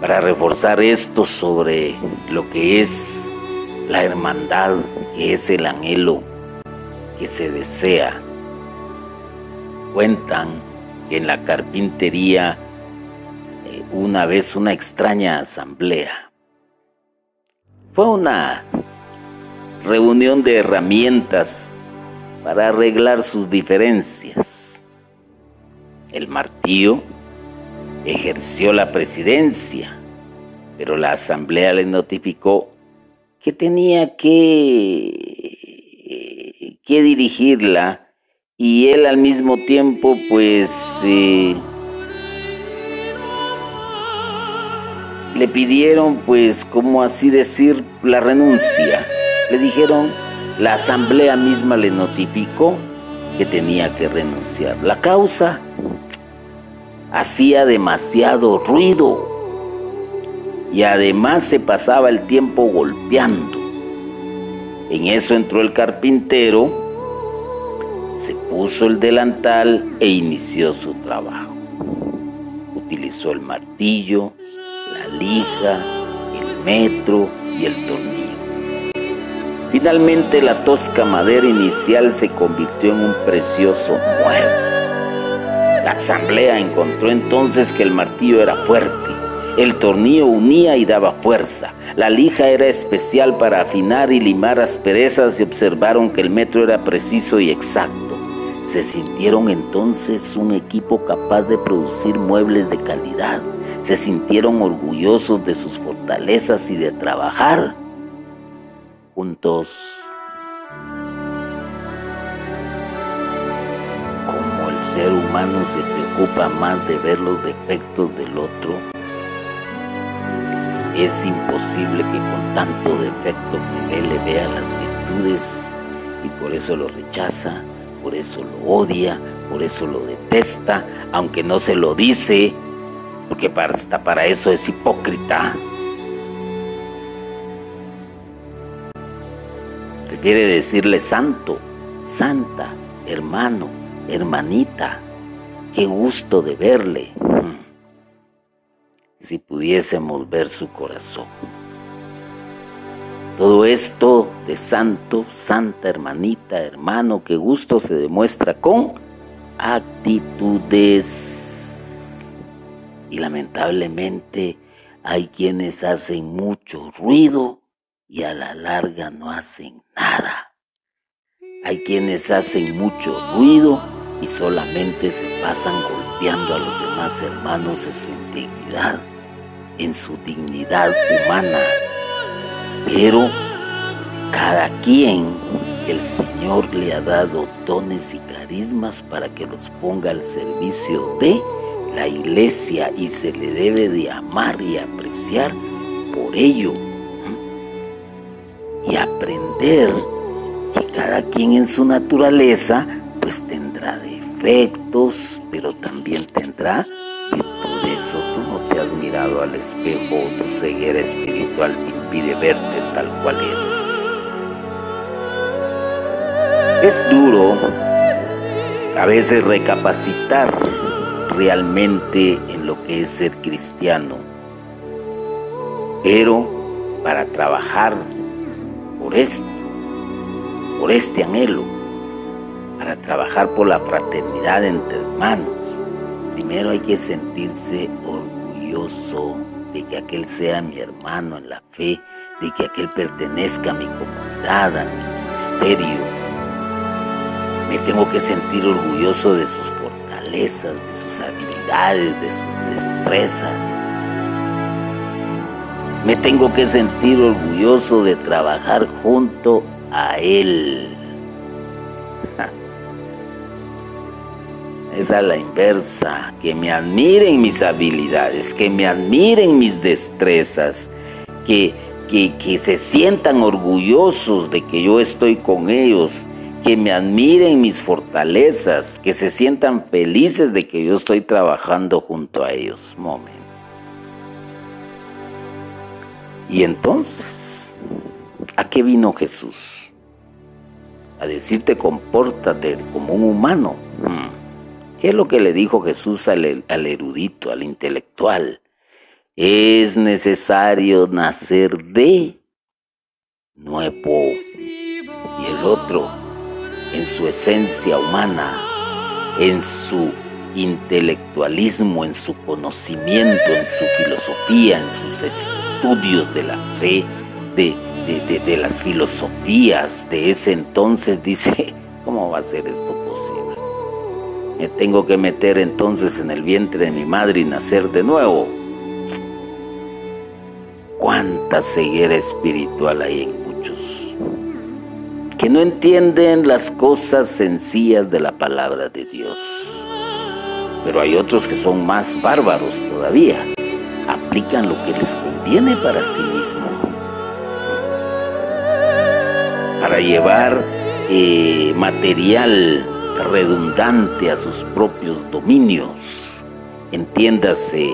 para 0.00 0.20
reforzar 0.20 0.80
esto 0.80 1.24
sobre 1.24 1.94
lo 2.28 2.50
que 2.50 2.80
es 2.80 3.32
la 3.88 4.02
hermandad, 4.02 4.78
que 5.14 5.32
es 5.32 5.48
el 5.48 5.64
anhelo 5.64 6.24
que 7.20 7.26
se 7.26 7.52
desea. 7.52 8.20
Cuentan 9.94 10.60
que 11.08 11.18
en 11.18 11.28
la 11.28 11.44
carpintería 11.44 12.58
una 13.92 14.26
vez 14.26 14.54
una 14.56 14.72
extraña 14.72 15.38
asamblea. 15.38 16.32
Fue 17.92 18.08
una 18.08 18.64
reunión 19.84 20.42
de 20.42 20.56
herramientas 20.56 21.72
para 22.44 22.68
arreglar 22.68 23.22
sus 23.22 23.50
diferencias. 23.50 24.84
El 26.12 26.28
martillo 26.28 27.02
ejerció 28.04 28.72
la 28.72 28.92
presidencia, 28.92 29.98
pero 30.76 30.96
la 30.96 31.12
asamblea 31.12 31.72
le 31.72 31.84
notificó 31.84 32.70
que 33.40 33.52
tenía 33.52 34.16
que, 34.16 35.18
que 36.84 37.02
dirigirla 37.02 38.12
y 38.56 38.88
él 38.88 39.06
al 39.06 39.16
mismo 39.16 39.64
tiempo 39.64 40.16
pues 40.28 41.00
eh, 41.04 41.54
le 45.38 45.46
pidieron 45.46 46.16
pues 46.26 46.64
como 46.64 47.02
así 47.02 47.30
decir 47.30 47.84
la 48.02 48.20
renuncia. 48.20 49.06
Le 49.50 49.58
dijeron, 49.58 50.12
la 50.58 50.74
asamblea 50.74 51.36
misma 51.36 51.76
le 51.76 51.90
notificó 51.90 52.76
que 53.38 53.46
tenía 53.46 53.94
que 53.94 54.08
renunciar. 54.08 54.76
La 54.82 55.00
causa 55.00 55.60
hacía 57.12 57.64
demasiado 57.64 58.58
ruido 58.58 59.28
y 60.72 60.82
además 60.82 61.44
se 61.44 61.60
pasaba 61.60 62.08
el 62.08 62.26
tiempo 62.26 62.64
golpeando. 62.64 63.58
En 64.90 65.06
eso 65.06 65.36
entró 65.36 65.60
el 65.60 65.72
carpintero, 65.72 66.72
se 68.16 68.34
puso 68.34 68.86
el 68.86 68.98
delantal 68.98 69.84
e 70.00 70.08
inició 70.08 70.72
su 70.72 70.94
trabajo. 70.94 71.54
Utilizó 72.74 73.30
el 73.30 73.40
martillo, 73.40 74.32
lija, 75.18 75.84
el 76.34 76.64
metro 76.64 77.28
y 77.58 77.66
el 77.66 77.86
tornillo. 77.86 78.28
Finalmente 79.72 80.40
la 80.40 80.64
tosca 80.64 81.04
madera 81.04 81.46
inicial 81.46 82.12
se 82.12 82.28
convirtió 82.30 82.92
en 82.92 83.00
un 83.00 83.14
precioso 83.24 83.94
mueble. 84.22 84.68
La 85.84 85.92
asamblea 85.92 86.58
encontró 86.58 87.10
entonces 87.10 87.72
que 87.72 87.82
el 87.82 87.90
martillo 87.90 88.42
era 88.42 88.64
fuerte, 88.64 89.10
el 89.56 89.74
tornillo 89.76 90.26
unía 90.26 90.76
y 90.76 90.84
daba 90.84 91.12
fuerza, 91.12 91.72
la 91.96 92.10
lija 92.10 92.48
era 92.48 92.66
especial 92.66 93.36
para 93.38 93.62
afinar 93.62 94.12
y 94.12 94.20
limar 94.20 94.60
asperezas 94.60 95.40
y 95.40 95.42
observaron 95.42 96.10
que 96.10 96.20
el 96.20 96.30
metro 96.30 96.62
era 96.62 96.84
preciso 96.84 97.40
y 97.40 97.50
exacto. 97.50 98.16
Se 98.64 98.82
sintieron 98.82 99.48
entonces 99.48 100.36
un 100.36 100.52
equipo 100.52 101.04
capaz 101.04 101.42
de 101.42 101.58
producir 101.58 102.18
muebles 102.18 102.68
de 102.70 102.76
calidad. 102.76 103.40
Se 103.82 103.96
sintieron 103.96 104.60
orgullosos 104.60 105.44
de 105.44 105.54
sus 105.54 105.78
fortalezas 105.78 106.70
y 106.70 106.76
de 106.76 106.92
trabajar 106.92 107.74
juntos. 109.14 109.76
Como 114.26 114.70
el 114.70 114.80
ser 114.80 115.12
humano 115.12 115.62
se 115.64 115.80
preocupa 115.80 116.48
más 116.48 116.86
de 116.86 116.98
ver 116.98 117.18
los 117.18 117.42
defectos 117.42 118.14
del 118.16 118.36
otro, 118.36 118.74
es 121.04 121.24
imposible 121.24 122.02
que 122.04 122.18
con 122.18 122.54
tanto 122.54 122.96
defecto 122.96 123.58
que 123.88 123.98
él 123.98 124.08
le 124.08 124.18
vea 124.24 124.48
las 124.48 124.64
virtudes 124.80 125.68
y 126.24 126.28
por 126.40 126.52
eso 126.52 126.76
lo 126.76 126.88
rechaza, 126.88 127.62
por 128.02 128.14
eso 128.14 128.42
lo 128.42 128.68
odia, 128.68 129.20
por 129.50 129.62
eso 129.62 129.86
lo 129.86 130.00
detesta, 130.00 130.84
aunque 131.12 131.42
no 131.44 131.58
se 131.58 131.76
lo 131.76 131.94
dice, 131.94 132.52
porque 133.28 133.52
hasta 133.54 134.02
para 134.02 134.26
eso 134.26 134.50
es 134.50 134.68
hipócrita. 134.68 135.54
Prefiere 140.08 140.46
decirle 140.46 140.98
santo, 140.98 141.60
santa, 142.02 142.74
hermano, 143.06 143.68
hermanita. 144.08 145.00
Qué 145.74 145.86
gusto 145.86 146.42
de 146.42 146.56
verle. 146.56 147.12
Hmm. 147.20 147.58
Si 149.20 149.38
pudiésemos 149.38 150.28
ver 150.28 150.48
su 150.48 150.68
corazón. 150.70 151.26
Todo 153.36 153.64
esto 153.64 154.28
de 154.48 154.56
santo, 154.56 155.24
santa, 155.28 155.88
hermanita, 155.88 156.58
hermano, 156.58 157.22
qué 157.22 157.36
gusto 157.36 157.78
se 157.78 157.94
demuestra 157.94 158.54
con 158.54 158.94
actitudes. 159.58 161.77
Y 163.10 163.18
lamentablemente 163.18 164.58
hay 165.02 165.28
quienes 165.28 165.84
hacen 165.84 166.26
mucho 166.36 166.90
ruido 166.98 167.62
y 168.08 168.22
a 168.24 168.34
la 168.34 168.54
larga 168.54 169.10
no 169.10 169.30
hacen 169.30 169.82
nada. 169.96 170.54
Hay 171.64 171.82
quienes 171.84 172.30
hacen 172.30 172.76
mucho 172.76 173.18
ruido 173.34 173.82
y 174.20 174.26
solamente 174.26 175.10
se 175.10 175.28
pasan 175.42 175.82
golpeando 175.82 176.54
a 176.54 176.58
los 176.58 176.80
demás 176.80 177.22
hermanos 177.22 177.86
en 177.86 177.94
su 177.94 178.10
integridad, 178.10 179.00
en 179.78 179.94
su 179.94 180.16
dignidad 180.18 180.92
humana. 181.24 181.60
Pero 182.86 183.30
cada 184.32 184.68
quien 184.82 185.36
el 185.86 186.02
Señor 186.02 186.72
le 186.74 186.92
ha 186.92 187.00
dado 187.00 187.48
dones 187.66 188.14
y 188.14 188.18
carismas 188.20 189.02
para 189.02 189.28
que 189.34 189.46
los 189.46 189.70
ponga 189.80 190.10
al 190.10 190.22
servicio 190.22 191.16
de 191.20 191.40
la 191.94 192.06
iglesia 192.06 192.92
y 192.96 193.08
se 193.08 193.32
le 193.32 193.52
debe 193.52 193.88
de 193.88 194.10
amar 194.10 194.60
y 194.60 194.78
apreciar 194.78 195.52
por 196.14 196.34
ello 196.34 196.72
y 198.88 198.96
aprender 198.96 199.92
que 200.74 200.86
cada 200.86 201.22
quien 201.22 201.54
en 201.54 201.66
su 201.66 201.84
naturaleza 201.84 202.86
pues 203.20 203.42
tendrá 203.46 203.98
defectos, 203.98 205.42
pero 205.50 205.74
también 205.74 206.24
tendrá 206.26 206.86
virtudes. 207.32 208.14
O 208.14 208.34
tú 208.34 208.40
no 208.40 208.60
te 208.68 208.80
has 208.80 208.92
mirado 208.94 209.42
al 209.42 209.54
espejo, 209.54 210.16
tu 210.38 210.48
ceguera 210.48 211.00
espiritual 211.00 211.76
te 211.84 211.90
impide 211.90 212.34
verte 212.34 212.80
tal 212.94 213.22
cual 213.22 213.36
eres. 213.36 214.08
Es 216.82 217.10
duro 217.10 217.58
a 218.96 219.06
veces 219.06 219.42
recapacitar 219.44 220.56
realmente 221.38 222.36
en 222.48 222.66
lo 222.66 222.82
que 222.82 223.02
es 223.02 223.08
ser 223.08 223.30
cristiano, 223.36 224.16
pero 226.02 226.48
para 227.04 227.26
trabajar 227.26 227.94
por 228.98 229.14
esto, 229.14 229.46
por 230.80 230.90
este 230.90 231.22
anhelo, 231.22 231.62
para 232.76 232.96
trabajar 232.96 233.48
por 233.50 233.68
la 233.68 233.78
fraternidad 233.78 234.64
entre 234.64 234.98
hermanos. 234.98 235.84
Primero 236.34 236.70
hay 236.70 236.80
que 236.80 236.96
sentirse 236.96 237.88
orgulloso 238.04 239.36
de 239.72 239.84
que 239.84 239.98
aquel 239.98 240.26
sea 240.26 240.60
mi 240.60 240.80
hermano 240.80 241.38
en 241.38 241.50
la 241.50 241.62
fe, 241.70 242.00
de 242.40 242.50
que 242.56 242.64
aquel 242.64 242.88
pertenezca 242.90 243.70
a 243.70 243.74
mi 243.74 243.86
comunidad, 243.86 244.76
a 244.76 244.84
mi 244.84 245.02
ministerio. 245.22 246.04
Me 247.68 247.78
tengo 247.78 248.08
que 248.08 248.18
sentir 248.18 248.64
orgulloso 248.64 249.34
de 249.34 249.46
sus 249.46 249.70
de 250.30 250.94
sus 250.94 251.20
habilidades, 251.20 252.20
de 252.20 252.30
sus 252.30 252.54
destrezas. 252.70 253.90
Me 256.04 256.16
tengo 256.16 256.52
que 256.52 256.66
sentir 256.66 257.18
orgulloso 257.18 258.04
de 258.04 258.14
trabajar 258.16 258.86
junto 259.02 259.62
a 259.90 260.16
Él. 260.18 260.88
Es 264.96 265.10
la 265.10 265.36
inversa, 265.36 266.34
que 266.42 266.56
me 266.56 266.72
admiren 266.72 267.40
mis 267.40 267.62
habilidades, 267.62 268.52
que 268.52 268.68
me 268.68 268.84
admiren 268.84 269.56
mis 269.56 269.80
destrezas, 269.80 270.90
que, 271.46 271.72
que, 272.08 272.34
que 272.36 272.58
se 272.58 272.76
sientan 272.76 273.40
orgullosos 273.40 274.50
de 274.50 274.62
que 274.62 274.82
yo 274.82 274.98
estoy 274.98 275.36
con 275.36 275.70
ellos, 275.70 276.26
que 276.62 276.76
me 276.76 276.92
admiren 276.92 277.60
mis 277.60 277.80
fortalezas, 277.80 278.98
que 278.98 279.12
se 279.12 279.30
sientan 279.30 279.84
felices 279.84 280.52
de 280.52 280.66
que 280.66 280.84
yo 280.84 280.94
estoy 280.94 281.20
trabajando 281.20 282.00
junto 282.00 282.44
a 282.44 282.52
ellos. 282.52 282.94
Momento. 282.98 283.38
Y 286.50 286.62
entonces, 286.62 287.76
¿a 288.56 288.68
qué 288.68 288.82
vino 288.82 289.12
Jesús? 289.12 289.92
A 291.20 291.26
decirte 291.26 291.76
compórtate 291.76 292.78
como 292.92 293.14
un 293.14 293.24
humano. 293.24 293.76
Hmm. 294.02 294.28
¿Qué 295.00 295.08
es 295.08 295.14
lo 295.14 295.28
que 295.28 295.40
le 295.40 295.52
dijo 295.52 295.80
Jesús 295.80 296.26
al, 296.28 296.64
al 296.68 296.86
erudito, 296.86 297.52
al 297.52 297.62
intelectual? 297.62 298.60
Es 299.36 299.96
necesario 299.96 301.06
nacer 301.06 301.76
de 301.84 302.40
nuevo. 303.54 304.32
Y 304.56 305.46
el 305.46 305.64
otro, 305.64 306.10
en 306.92 307.04
su 307.04 307.28
esencia 307.28 307.98
humana, 307.98 308.62
en 309.38 309.62
su 309.62 310.10
intelectualismo, 310.54 312.04
en 312.04 312.14
su 312.14 312.34
conocimiento, 312.44 313.44
en 313.48 313.64
su 313.64 313.84
filosofía, 314.02 314.78
en 314.78 314.90
sus 314.90 315.22
estudios 315.22 316.32
de 316.34 316.42
la 316.42 316.58
fe, 316.80 317.04
de, 317.54 318.56
las 318.56 318.82
filosofías 318.82 320.08
de 320.08 320.30
ese 320.30 320.52
entonces, 320.52 321.22
dice, 321.22 321.74
¿cómo 322.04 322.30
va 322.30 322.38
a 322.38 322.42
ser 322.42 322.66
esto 322.66 322.94
posible? 323.04 323.56
Me 324.58 324.68
tengo 324.68 325.06
que 325.06 325.16
meter 325.16 325.58
entonces 325.58 326.18
en 326.18 326.30
el 326.30 326.42
vientre 326.42 326.86
de 326.86 326.90
mi 326.90 327.04
madre 327.04 327.40
y 327.40 327.44
nacer 327.44 327.90
de 327.90 328.02
nuevo. 328.02 328.48
Cuánta 330.98 331.60
ceguera 331.60 332.16
espiritual 332.16 333.02
hay 333.02 333.22
en 333.22 333.37
que 335.38 335.48
no 335.48 335.60
entienden 335.60 336.48
las 336.48 336.72
cosas 336.72 337.28
sencillas 337.28 338.10
de 338.10 338.18
la 338.18 338.32
palabra 338.32 338.88
de 338.88 339.04
Dios. 339.04 339.88
Pero 340.84 341.00
hay 341.00 341.14
otros 341.14 341.46
que 341.46 341.54
son 341.54 341.86
más 341.86 342.20
bárbaros 342.20 342.82
todavía. 342.88 343.38
Aplican 344.08 344.68
lo 344.68 344.82
que 344.82 344.98
les 344.98 345.14
conviene 345.14 345.76
para 345.76 346.02
sí 346.02 346.22
mismo. 346.22 346.66
Para 349.80 350.00
llevar 350.00 350.64
eh, 351.08 351.72
material 351.76 352.84
redundante 353.30 354.32
a 354.32 354.36
sus 354.36 354.64
propios 354.74 355.18
dominios. 355.30 356.44
Entiéndase 356.90 357.90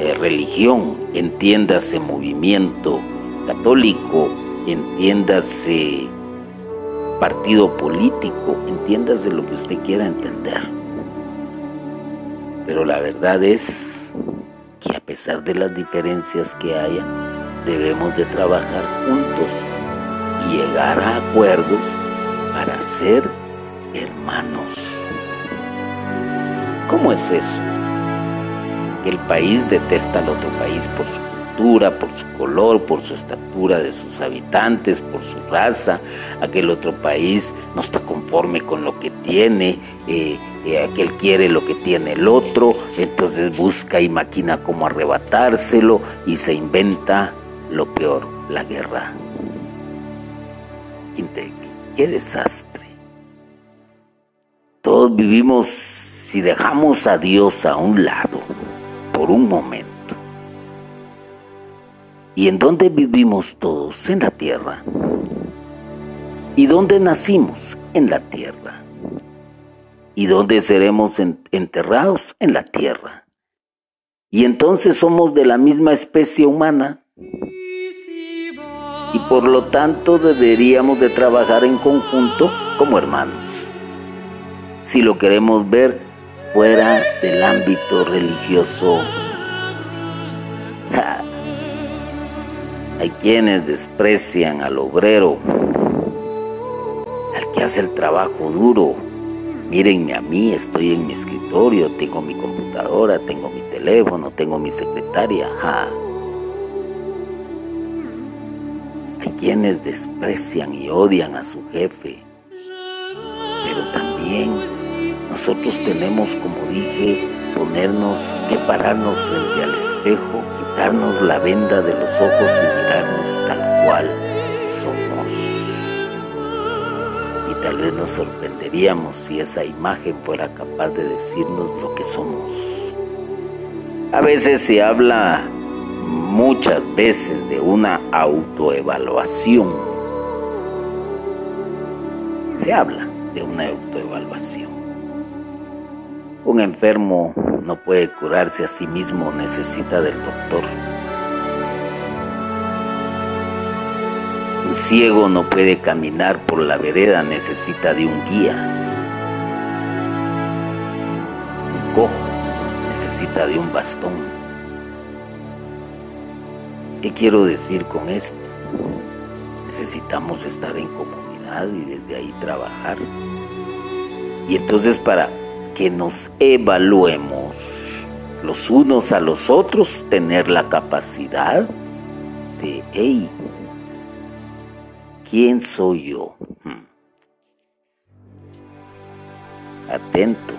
eh, 0.00 0.14
religión, 0.18 0.96
entiéndase 1.14 2.00
movimiento 2.00 3.00
católico, 3.46 4.28
entiéndase 4.66 6.17
partido 7.20 7.76
político, 7.76 8.56
entiéndase 8.68 9.30
lo 9.30 9.44
que 9.44 9.54
usted 9.54 9.78
quiera 9.82 10.06
entender. 10.06 10.60
Pero 12.66 12.84
la 12.84 13.00
verdad 13.00 13.42
es 13.42 14.14
que 14.80 14.96
a 14.96 15.00
pesar 15.00 15.42
de 15.42 15.54
las 15.54 15.74
diferencias 15.74 16.54
que 16.54 16.74
haya, 16.74 17.04
debemos 17.64 18.14
de 18.16 18.24
trabajar 18.26 18.84
juntos 19.06 19.66
y 20.46 20.58
llegar 20.58 21.00
a 21.00 21.16
acuerdos 21.16 21.98
para 22.52 22.80
ser 22.80 23.28
hermanos. 23.94 24.74
¿Cómo 26.88 27.12
es 27.12 27.30
eso? 27.32 27.62
El 29.04 29.18
país 29.26 29.68
detesta 29.68 30.20
al 30.20 30.28
otro 30.28 30.50
país 30.58 30.88
por 30.88 31.06
su 31.06 31.20
por 31.58 32.16
su 32.16 32.26
color, 32.38 32.82
por 32.82 33.02
su 33.02 33.14
estatura 33.14 33.78
de 33.78 33.90
sus 33.90 34.20
habitantes, 34.20 35.00
por 35.00 35.24
su 35.24 35.38
raza. 35.50 36.00
Aquel 36.40 36.70
otro 36.70 36.94
país 37.02 37.52
no 37.74 37.80
está 37.80 37.98
conforme 38.00 38.60
con 38.60 38.84
lo 38.84 39.00
que 39.00 39.10
tiene, 39.10 39.80
eh, 40.06 40.38
eh, 40.64 40.84
aquel 40.84 41.16
quiere 41.16 41.48
lo 41.48 41.64
que 41.64 41.74
tiene 41.74 42.12
el 42.12 42.28
otro, 42.28 42.74
entonces 42.96 43.56
busca 43.56 44.00
y 44.00 44.08
maquina 44.08 44.62
cómo 44.62 44.86
arrebatárselo 44.86 46.00
y 46.26 46.36
se 46.36 46.54
inventa 46.54 47.32
lo 47.72 47.92
peor, 47.92 48.24
la 48.48 48.62
guerra. 48.62 49.12
Qué 51.96 52.06
desastre. 52.06 52.86
Todos 54.80 55.16
vivimos 55.16 55.66
si 55.66 56.40
dejamos 56.40 57.08
a 57.08 57.18
Dios 57.18 57.66
a 57.66 57.74
un 57.74 58.04
lado 58.04 58.40
por 59.12 59.32
un 59.32 59.48
momento 59.48 59.97
¿Y 62.38 62.46
en 62.46 62.60
dónde 62.60 62.88
vivimos 62.88 63.56
todos? 63.58 64.08
En 64.08 64.20
la 64.20 64.30
tierra. 64.30 64.84
¿Y 66.54 66.66
dónde 66.66 67.00
nacimos? 67.00 67.76
En 67.94 68.08
la 68.08 68.20
tierra. 68.20 68.84
¿Y 70.14 70.26
dónde 70.26 70.60
seremos 70.60 71.18
enterrados? 71.18 72.36
En 72.38 72.52
la 72.52 72.62
tierra. 72.62 73.26
Y 74.30 74.44
entonces 74.44 74.96
somos 74.96 75.34
de 75.34 75.46
la 75.46 75.58
misma 75.58 75.92
especie 75.92 76.46
humana. 76.46 77.02
Y 79.12 79.18
por 79.28 79.44
lo 79.44 79.64
tanto 79.64 80.18
deberíamos 80.18 81.00
de 81.00 81.08
trabajar 81.08 81.64
en 81.64 81.78
conjunto 81.78 82.52
como 82.78 82.98
hermanos. 82.98 83.42
Si 84.84 85.02
lo 85.02 85.18
queremos 85.18 85.68
ver 85.68 85.98
fuera 86.54 87.02
del 87.20 87.42
ámbito 87.42 88.04
religioso. 88.04 89.00
Hay 93.00 93.10
quienes 93.10 93.64
desprecian 93.64 94.60
al 94.60 94.76
obrero, 94.76 95.38
al 97.36 97.52
que 97.52 97.62
hace 97.62 97.82
el 97.82 97.94
trabajo 97.94 98.50
duro. 98.50 98.96
Mírenme 99.70 100.14
a 100.14 100.20
mí, 100.20 100.52
estoy 100.52 100.94
en 100.94 101.06
mi 101.06 101.12
escritorio, 101.12 101.94
tengo 101.96 102.20
mi 102.20 102.34
computadora, 102.34 103.20
tengo 103.20 103.50
mi 103.50 103.60
teléfono, 103.70 104.32
tengo 104.32 104.58
mi 104.58 104.72
secretaria. 104.72 105.48
Hay 109.20 109.30
quienes 109.38 109.84
desprecian 109.84 110.74
y 110.74 110.88
odian 110.88 111.36
a 111.36 111.44
su 111.44 111.60
jefe, 111.70 112.24
pero 113.64 113.92
también 113.92 114.60
nosotros 115.30 115.80
tenemos, 115.84 116.34
como 116.34 116.56
dije, 116.68 117.28
ponernos 117.56 118.44
que 118.48 118.56
pararnos 118.58 119.24
frente 119.24 119.62
al 119.62 119.74
espejo, 119.76 120.42
quitarnos 120.78 121.20
la 121.22 121.40
venda 121.40 121.82
de 121.82 121.92
los 121.92 122.20
ojos 122.20 122.62
y 122.62 122.62
mirarnos 122.62 123.34
tal 123.48 123.84
cual 123.84 124.08
somos. 124.62 125.32
Y 127.50 127.54
tal 127.60 127.78
vez 127.78 127.92
nos 127.94 128.10
sorprenderíamos 128.10 129.16
si 129.16 129.40
esa 129.40 129.64
imagen 129.64 130.14
fuera 130.22 130.54
capaz 130.54 130.90
de 130.90 131.02
decirnos 131.02 131.72
lo 131.82 131.96
que 131.96 132.04
somos. 132.04 132.52
A 134.12 134.20
veces 134.20 134.60
se 134.60 134.80
habla 134.80 135.48
muchas 135.50 136.80
veces 136.94 137.48
de 137.48 137.58
una 137.58 138.00
autoevaluación. 138.12 139.74
Se 142.56 142.72
habla 142.72 143.08
de 143.34 143.42
una 143.42 143.66
autoevaluación. 143.66 144.77
Un 146.44 146.60
enfermo 146.60 147.34
no 147.62 147.82
puede 147.82 148.10
curarse 148.12 148.64
a 148.64 148.68
sí 148.68 148.86
mismo, 148.86 149.32
necesita 149.32 150.00
del 150.00 150.14
doctor. 150.22 150.62
Un 154.66 154.74
ciego 154.74 155.28
no 155.28 155.50
puede 155.50 155.80
caminar 155.80 156.46
por 156.46 156.60
la 156.60 156.76
vereda, 156.76 157.24
necesita 157.24 157.92
de 157.92 158.06
un 158.06 158.24
guía. 158.26 158.54
Un 161.74 161.94
cojo 161.94 162.28
necesita 162.86 163.46
de 163.46 163.58
un 163.58 163.72
bastón. 163.72 164.12
¿Qué 167.02 167.12
quiero 167.12 167.44
decir 167.44 167.84
con 167.86 168.08
esto? 168.08 168.38
Necesitamos 169.66 170.46
estar 170.46 170.76
en 170.76 170.86
comunidad 170.88 171.66
y 171.68 171.96
desde 171.96 172.16
ahí 172.16 172.34
trabajar. 172.40 172.96
Y 174.48 174.56
entonces 174.56 174.98
para 174.98 175.28
que 175.78 175.90
nos 175.90 176.32
evaluemos 176.40 177.54
los 178.42 178.68
unos 178.68 179.12
a 179.12 179.20
los 179.20 179.48
otros, 179.48 180.04
tener 180.10 180.50
la 180.50 180.68
capacidad 180.68 181.68
de, 182.60 182.82
hey, 182.92 183.30
¿quién 185.30 185.60
soy 185.60 186.08
yo? 186.10 186.34
Hmm. 186.64 186.84
Atento 189.88 190.54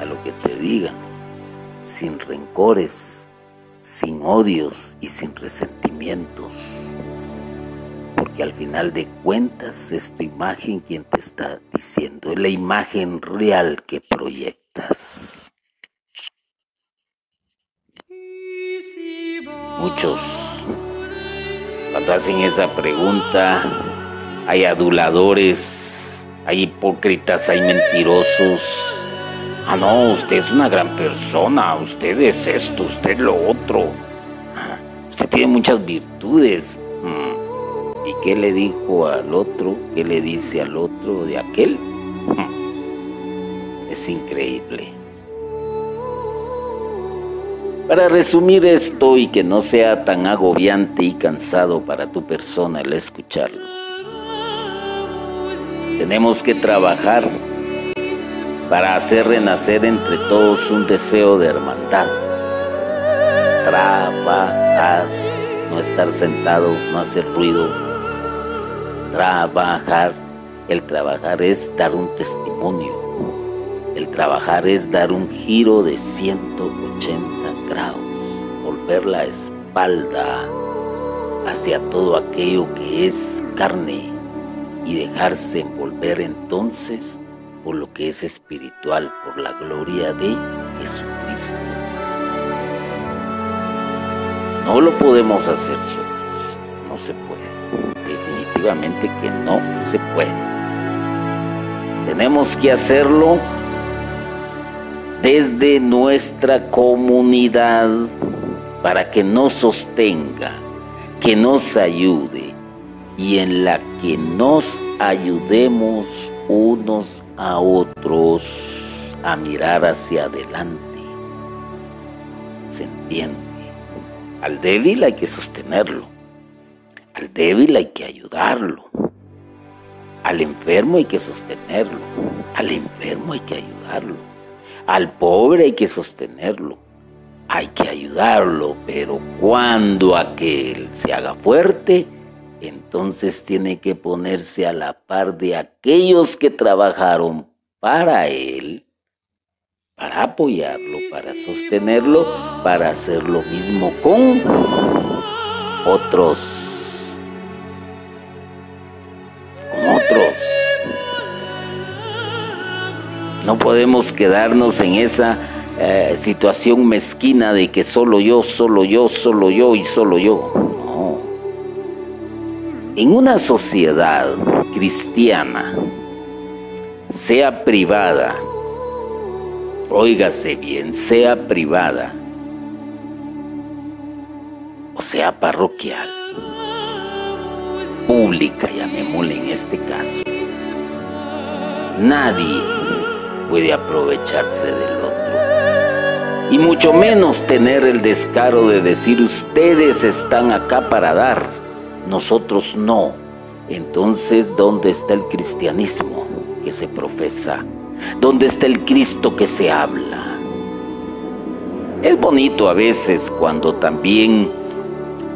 a 0.00 0.04
lo 0.04 0.20
que 0.24 0.32
te 0.32 0.56
digan, 0.56 0.96
sin 1.84 2.18
rencores, 2.18 3.28
sin 3.82 4.20
odios 4.20 4.98
y 5.00 5.06
sin 5.06 5.36
resentimientos 5.36 6.83
porque 8.34 8.42
al 8.42 8.52
final 8.52 8.92
de 8.92 9.06
cuentas 9.22 9.92
es 9.92 10.12
tu 10.16 10.24
imagen 10.24 10.80
quien 10.80 11.04
te 11.04 11.20
está 11.20 11.60
diciendo, 11.72 12.32
es 12.32 12.38
la 12.40 12.48
imagen 12.48 13.22
real 13.22 13.84
que 13.86 14.00
proyectas. 14.00 15.52
Muchos, 19.78 20.20
cuando 21.92 22.12
hacen 22.12 22.40
esa 22.40 22.74
pregunta, 22.74 23.62
hay 24.48 24.64
aduladores, 24.64 26.26
hay 26.44 26.62
hipócritas, 26.62 27.48
hay 27.48 27.60
mentirosos. 27.60 28.62
Ah, 29.64 29.76
no, 29.76 30.10
usted 30.10 30.38
es 30.38 30.50
una 30.50 30.68
gran 30.68 30.96
persona, 30.96 31.76
usted 31.76 32.18
es 32.20 32.48
esto, 32.48 32.82
usted 32.82 33.16
lo 33.18 33.50
otro. 33.50 33.92
Ah, 34.56 34.76
usted 35.08 35.28
tiene 35.28 35.46
muchas 35.46 35.84
virtudes. 35.84 36.80
Mm. 37.00 37.43
¿Y 38.06 38.14
qué 38.22 38.36
le 38.36 38.52
dijo 38.52 39.06
al 39.06 39.34
otro? 39.34 39.76
¿Qué 39.94 40.04
le 40.04 40.20
dice 40.20 40.60
al 40.60 40.76
otro 40.76 41.24
de 41.24 41.38
aquel? 41.38 41.78
Es 43.90 44.08
increíble. 44.08 44.92
Para 47.86 48.08
resumir 48.08 48.64
esto 48.64 49.16
y 49.16 49.28
que 49.28 49.44
no 49.44 49.60
sea 49.60 50.04
tan 50.04 50.26
agobiante 50.26 51.04
y 51.04 51.12
cansado 51.14 51.82
para 51.82 52.10
tu 52.10 52.26
persona 52.26 52.80
el 52.80 52.92
escucharlo, 52.92 53.60
tenemos 55.98 56.42
que 56.42 56.54
trabajar 56.54 57.28
para 58.68 58.96
hacer 58.96 59.28
renacer 59.28 59.84
entre 59.84 60.16
todos 60.28 60.70
un 60.70 60.86
deseo 60.86 61.38
de 61.38 61.46
hermandad. 61.46 62.08
Trabajar, 63.64 65.06
no 65.70 65.78
estar 65.78 66.10
sentado, 66.10 66.72
no 66.90 66.98
hacer 66.98 67.24
ruido. 67.34 67.93
Trabajar, 69.14 70.12
el 70.66 70.82
trabajar 70.82 71.40
es 71.40 71.72
dar 71.76 71.94
un 71.94 72.08
testimonio. 72.16 72.92
El 73.94 74.08
trabajar 74.08 74.66
es 74.66 74.90
dar 74.90 75.12
un 75.12 75.28
giro 75.28 75.84
de 75.84 75.96
180 75.96 77.94
volver 78.64 79.06
la 79.06 79.22
espalda 79.22 80.48
hacia 81.46 81.78
todo 81.90 82.16
aquello 82.16 82.66
que 82.74 83.06
es 83.06 83.44
carne 83.56 84.10
y 84.84 85.06
dejarse 85.06 85.60
envolver 85.60 86.20
entonces 86.20 87.20
por 87.62 87.76
lo 87.76 87.92
que 87.92 88.08
es 88.08 88.24
espiritual, 88.24 89.12
por 89.24 89.38
la 89.38 89.52
gloria 89.52 90.12
de 90.12 90.36
Jesucristo. 90.80 91.56
No 94.64 94.80
lo 94.80 94.90
podemos 94.98 95.48
hacer 95.48 95.76
solos, 95.76 96.58
no 96.88 96.98
se 96.98 97.14
puede, 97.14 97.44
definitivamente 98.64 99.10
que 99.20 99.30
no 99.30 99.60
se 99.82 99.98
puede. 100.14 100.32
Tenemos 102.06 102.56
que 102.56 102.72
hacerlo 102.72 103.38
desde 105.22 105.80
nuestra 105.80 106.70
comunidad 106.70 107.88
para 108.82 109.10
que 109.10 109.24
nos 109.24 109.52
sostenga, 109.52 110.52
que 111.20 111.34
nos 111.34 111.76
ayude 111.76 112.54
y 113.16 113.38
en 113.38 113.64
la 113.64 113.78
que 114.00 114.18
nos 114.18 114.82
ayudemos 114.98 116.32
unos 116.48 117.24
a 117.36 117.58
otros 117.58 119.16
a 119.22 119.36
mirar 119.36 119.86
hacia 119.86 120.24
adelante. 120.24 120.78
¿Se 122.68 122.84
entiende? 122.84 123.38
Al 124.42 124.60
débil 124.60 125.02
hay 125.04 125.14
que 125.14 125.26
sostenerlo, 125.26 126.13
al 127.14 127.32
débil 127.32 127.74
hay 127.76 127.86
que 127.86 128.04
ayudarlo, 128.04 128.90
al 130.22 130.40
enfermo 130.40 130.98
hay 130.98 131.04
que 131.04 131.18
sostenerlo, 131.18 132.00
al 132.54 132.70
enfermo 132.70 133.32
hay 133.32 133.40
que 133.40 133.54
ayudarlo 133.54 134.34
al 134.86 135.12
pobre 135.12 135.64
hay 135.64 135.72
que 135.72 135.88
sostenerlo, 135.88 136.78
hay 137.48 137.68
que 137.68 137.88
ayudarlo, 137.88 138.76
pero 138.86 139.20
cuando 139.40 140.16
aquel 140.16 140.88
se 140.92 141.12
haga 141.12 141.34
fuerte, 141.34 142.06
entonces 142.60 143.44
tiene 143.44 143.80
que 143.80 143.94
ponerse 143.94 144.66
a 144.66 144.72
la 144.72 144.94
par 144.94 145.36
de 145.36 145.56
aquellos 145.56 146.36
que 146.36 146.50
trabajaron 146.50 147.46
para 147.80 148.28
él, 148.28 148.86
para 149.94 150.22
apoyarlo, 150.22 150.98
para 151.10 151.34
sostenerlo, 151.34 152.26
para 152.62 152.90
hacer 152.90 153.22
lo 153.22 153.42
mismo 153.42 153.92
con 154.02 154.42
otros. 155.86 156.83
No 163.44 163.58
podemos 163.58 164.12
quedarnos 164.12 164.80
en 164.80 164.94
esa 164.94 165.38
eh, 165.78 166.12
situación 166.16 166.86
mezquina 166.86 167.52
de 167.52 167.70
que 167.70 167.84
solo 167.84 168.20
yo, 168.20 168.42
solo 168.42 168.84
yo, 168.84 169.08
solo 169.08 169.50
yo 169.50 169.74
y 169.74 169.84
solo 169.84 170.18
yo. 170.18 170.52
No. 170.54 171.18
En 172.96 173.12
una 173.12 173.38
sociedad 173.38 174.34
cristiana, 174.72 175.74
sea 177.10 177.64
privada, 177.64 178.34
óigase 179.90 180.56
bien, 180.56 180.94
sea 180.94 181.36
privada 181.48 182.14
o 184.94 185.02
sea 185.02 185.38
parroquial, 185.40 186.08
pública, 188.06 188.68
llamémosle 188.70 189.36
en 189.36 189.48
este 189.48 189.78
caso, 189.78 190.22
nadie 191.98 192.60
puede 193.50 193.72
aprovecharse 193.72 194.66
del 194.66 194.96
otro. 194.98 195.14
Y 196.50 196.58
mucho 196.58 196.92
menos 196.92 197.46
tener 197.46 197.84
el 197.84 198.02
descaro 198.02 198.68
de 198.68 198.80
decir 198.80 199.20
ustedes 199.20 200.04
están 200.04 200.52
acá 200.52 200.88
para 200.88 201.14
dar, 201.14 201.48
nosotros 202.08 202.76
no. 202.76 203.12
Entonces, 203.68 204.54
¿dónde 204.56 204.90
está 204.90 205.14
el 205.14 205.22
cristianismo 205.24 206.26
que 206.62 206.70
se 206.70 206.86
profesa? 206.86 207.64
¿Dónde 208.20 208.46
está 208.46 208.66
el 208.66 208.84
Cristo 208.84 209.34
que 209.34 209.46
se 209.46 209.70
habla? 209.70 210.38
Es 212.02 212.20
bonito 212.20 212.68
a 212.68 212.74
veces 212.74 213.32
cuando 213.38 213.76
también 213.76 214.50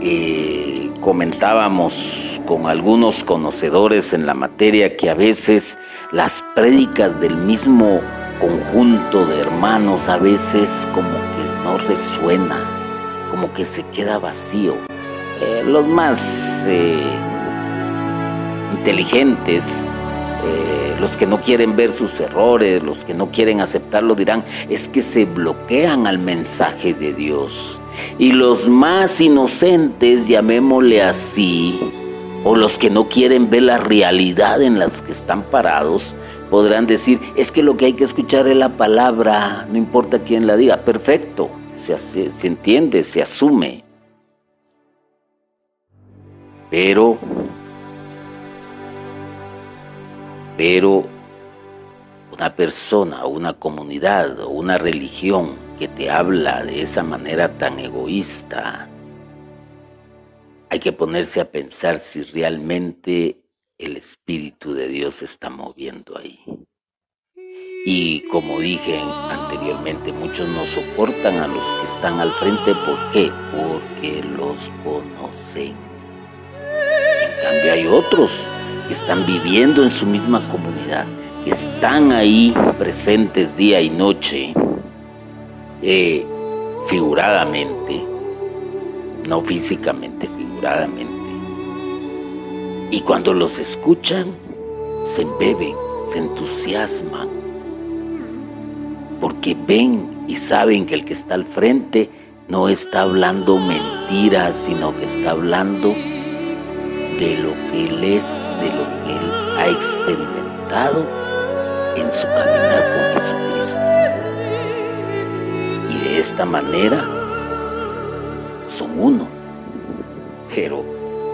eh, 0.02 0.87
comentábamos 1.08 2.38
con 2.44 2.66
algunos 2.66 3.24
conocedores 3.24 4.12
en 4.12 4.26
la 4.26 4.34
materia 4.34 4.94
que 4.94 5.08
a 5.08 5.14
veces 5.14 5.78
las 6.12 6.44
prédicas 6.54 7.18
del 7.18 7.34
mismo 7.34 8.02
conjunto 8.38 9.24
de 9.24 9.40
hermanos 9.40 10.10
a 10.10 10.18
veces 10.18 10.86
como 10.92 11.08
que 11.08 11.64
no 11.64 11.78
resuena, 11.78 12.58
como 13.30 13.54
que 13.54 13.64
se 13.64 13.84
queda 13.84 14.18
vacío. 14.18 14.74
Eh, 15.40 15.62
los 15.64 15.86
más 15.86 16.66
eh, 16.68 17.00
inteligentes, 18.76 19.88
eh, 20.44 20.87
los 20.98 21.16
que 21.16 21.26
no 21.26 21.40
quieren 21.40 21.76
ver 21.76 21.92
sus 21.92 22.20
errores, 22.20 22.82
los 22.82 23.04
que 23.04 23.14
no 23.14 23.30
quieren 23.30 23.60
aceptarlo, 23.60 24.14
dirán, 24.14 24.44
es 24.68 24.88
que 24.88 25.00
se 25.00 25.24
bloquean 25.24 26.06
al 26.06 26.18
mensaje 26.18 26.92
de 26.92 27.12
Dios. 27.12 27.80
Y 28.18 28.32
los 28.32 28.68
más 28.68 29.20
inocentes, 29.20 30.28
llamémosle 30.28 31.02
así, 31.02 31.78
o 32.44 32.56
los 32.56 32.78
que 32.78 32.90
no 32.90 33.08
quieren 33.08 33.50
ver 33.50 33.62
la 33.62 33.78
realidad 33.78 34.62
en 34.62 34.78
las 34.78 35.02
que 35.02 35.12
están 35.12 35.42
parados, 35.44 36.14
podrán 36.50 36.86
decir, 36.86 37.20
es 37.36 37.52
que 37.52 37.62
lo 37.62 37.76
que 37.76 37.86
hay 37.86 37.92
que 37.92 38.04
escuchar 38.04 38.48
es 38.48 38.56
la 38.56 38.76
palabra, 38.76 39.66
no 39.70 39.76
importa 39.76 40.20
quién 40.20 40.46
la 40.46 40.56
diga, 40.56 40.78
perfecto, 40.78 41.50
se, 41.72 41.96
se 41.98 42.46
entiende, 42.46 43.02
se 43.02 43.22
asume. 43.22 43.84
Pero, 46.70 47.18
pero 50.58 51.06
una 52.32 52.54
persona 52.56 53.24
una 53.26 53.54
comunidad 53.54 54.40
o 54.40 54.48
una 54.48 54.76
religión 54.76 55.56
que 55.78 55.86
te 55.86 56.10
habla 56.10 56.64
de 56.64 56.82
esa 56.82 57.04
manera 57.04 57.56
tan 57.56 57.78
egoísta, 57.78 58.88
hay 60.68 60.80
que 60.80 60.92
ponerse 60.92 61.40
a 61.40 61.50
pensar 61.50 61.98
si 61.98 62.24
realmente 62.24 63.38
el 63.78 63.96
Espíritu 63.96 64.74
de 64.74 64.88
Dios 64.88 65.14
se 65.16 65.26
está 65.26 65.48
moviendo 65.48 66.18
ahí. 66.18 66.40
Y 67.86 68.26
como 68.28 68.58
dije 68.58 68.98
anteriormente, 68.98 70.12
muchos 70.12 70.48
no 70.48 70.66
soportan 70.66 71.36
a 71.36 71.46
los 71.46 71.72
que 71.76 71.86
están 71.86 72.18
al 72.18 72.32
frente. 72.32 72.74
¿Por 72.74 73.12
qué? 73.12 73.30
Porque 73.52 74.22
los 74.24 74.68
conocen. 74.82 75.76
En 77.22 77.42
cambio 77.42 77.72
hay 77.72 77.86
otros 77.86 78.50
que 78.88 78.94
están 78.94 79.24
viviendo 79.26 79.84
en 79.84 79.90
su 79.90 80.06
misma 80.06 80.48
comunidad, 80.48 81.06
que 81.44 81.50
están 81.50 82.10
ahí 82.10 82.52
presentes 82.78 83.54
día 83.54 83.80
y 83.80 83.90
noche, 83.90 84.52
eh, 85.82 86.26
figuradamente, 86.88 88.02
no 89.28 89.42
físicamente, 89.42 90.28
y 92.90 93.00
cuando 93.02 93.32
los 93.32 93.58
escuchan, 93.58 94.34
se 95.02 95.22
embeben, 95.22 95.74
se 96.06 96.18
entusiasman, 96.18 97.28
porque 99.20 99.54
ven 99.54 100.24
y 100.26 100.34
saben 100.36 100.86
que 100.86 100.94
el 100.94 101.04
que 101.04 101.12
está 101.12 101.34
al 101.34 101.44
frente 101.44 102.10
no 102.48 102.68
está 102.68 103.02
hablando 103.02 103.58
mentiras, 103.58 104.56
sino 104.56 104.96
que 104.96 105.04
está 105.04 105.30
hablando 105.30 105.94
de 107.18 107.38
lo 107.38 107.52
que 107.70 107.86
él 107.86 108.04
es, 108.04 108.50
de 108.60 108.66
lo 108.66 108.84
que 109.04 109.16
él 109.16 109.32
ha 109.56 109.68
experimentado 109.68 111.06
en 111.96 112.12
su 112.12 112.26
caminar 112.26 112.84
con 112.94 113.04
Jesucristo. 113.14 113.80
Y 115.90 116.08
de 116.08 116.18
esta 116.18 116.44
manera 116.44 117.04
son 118.66 118.98
uno 118.98 119.38
pero 120.58 120.84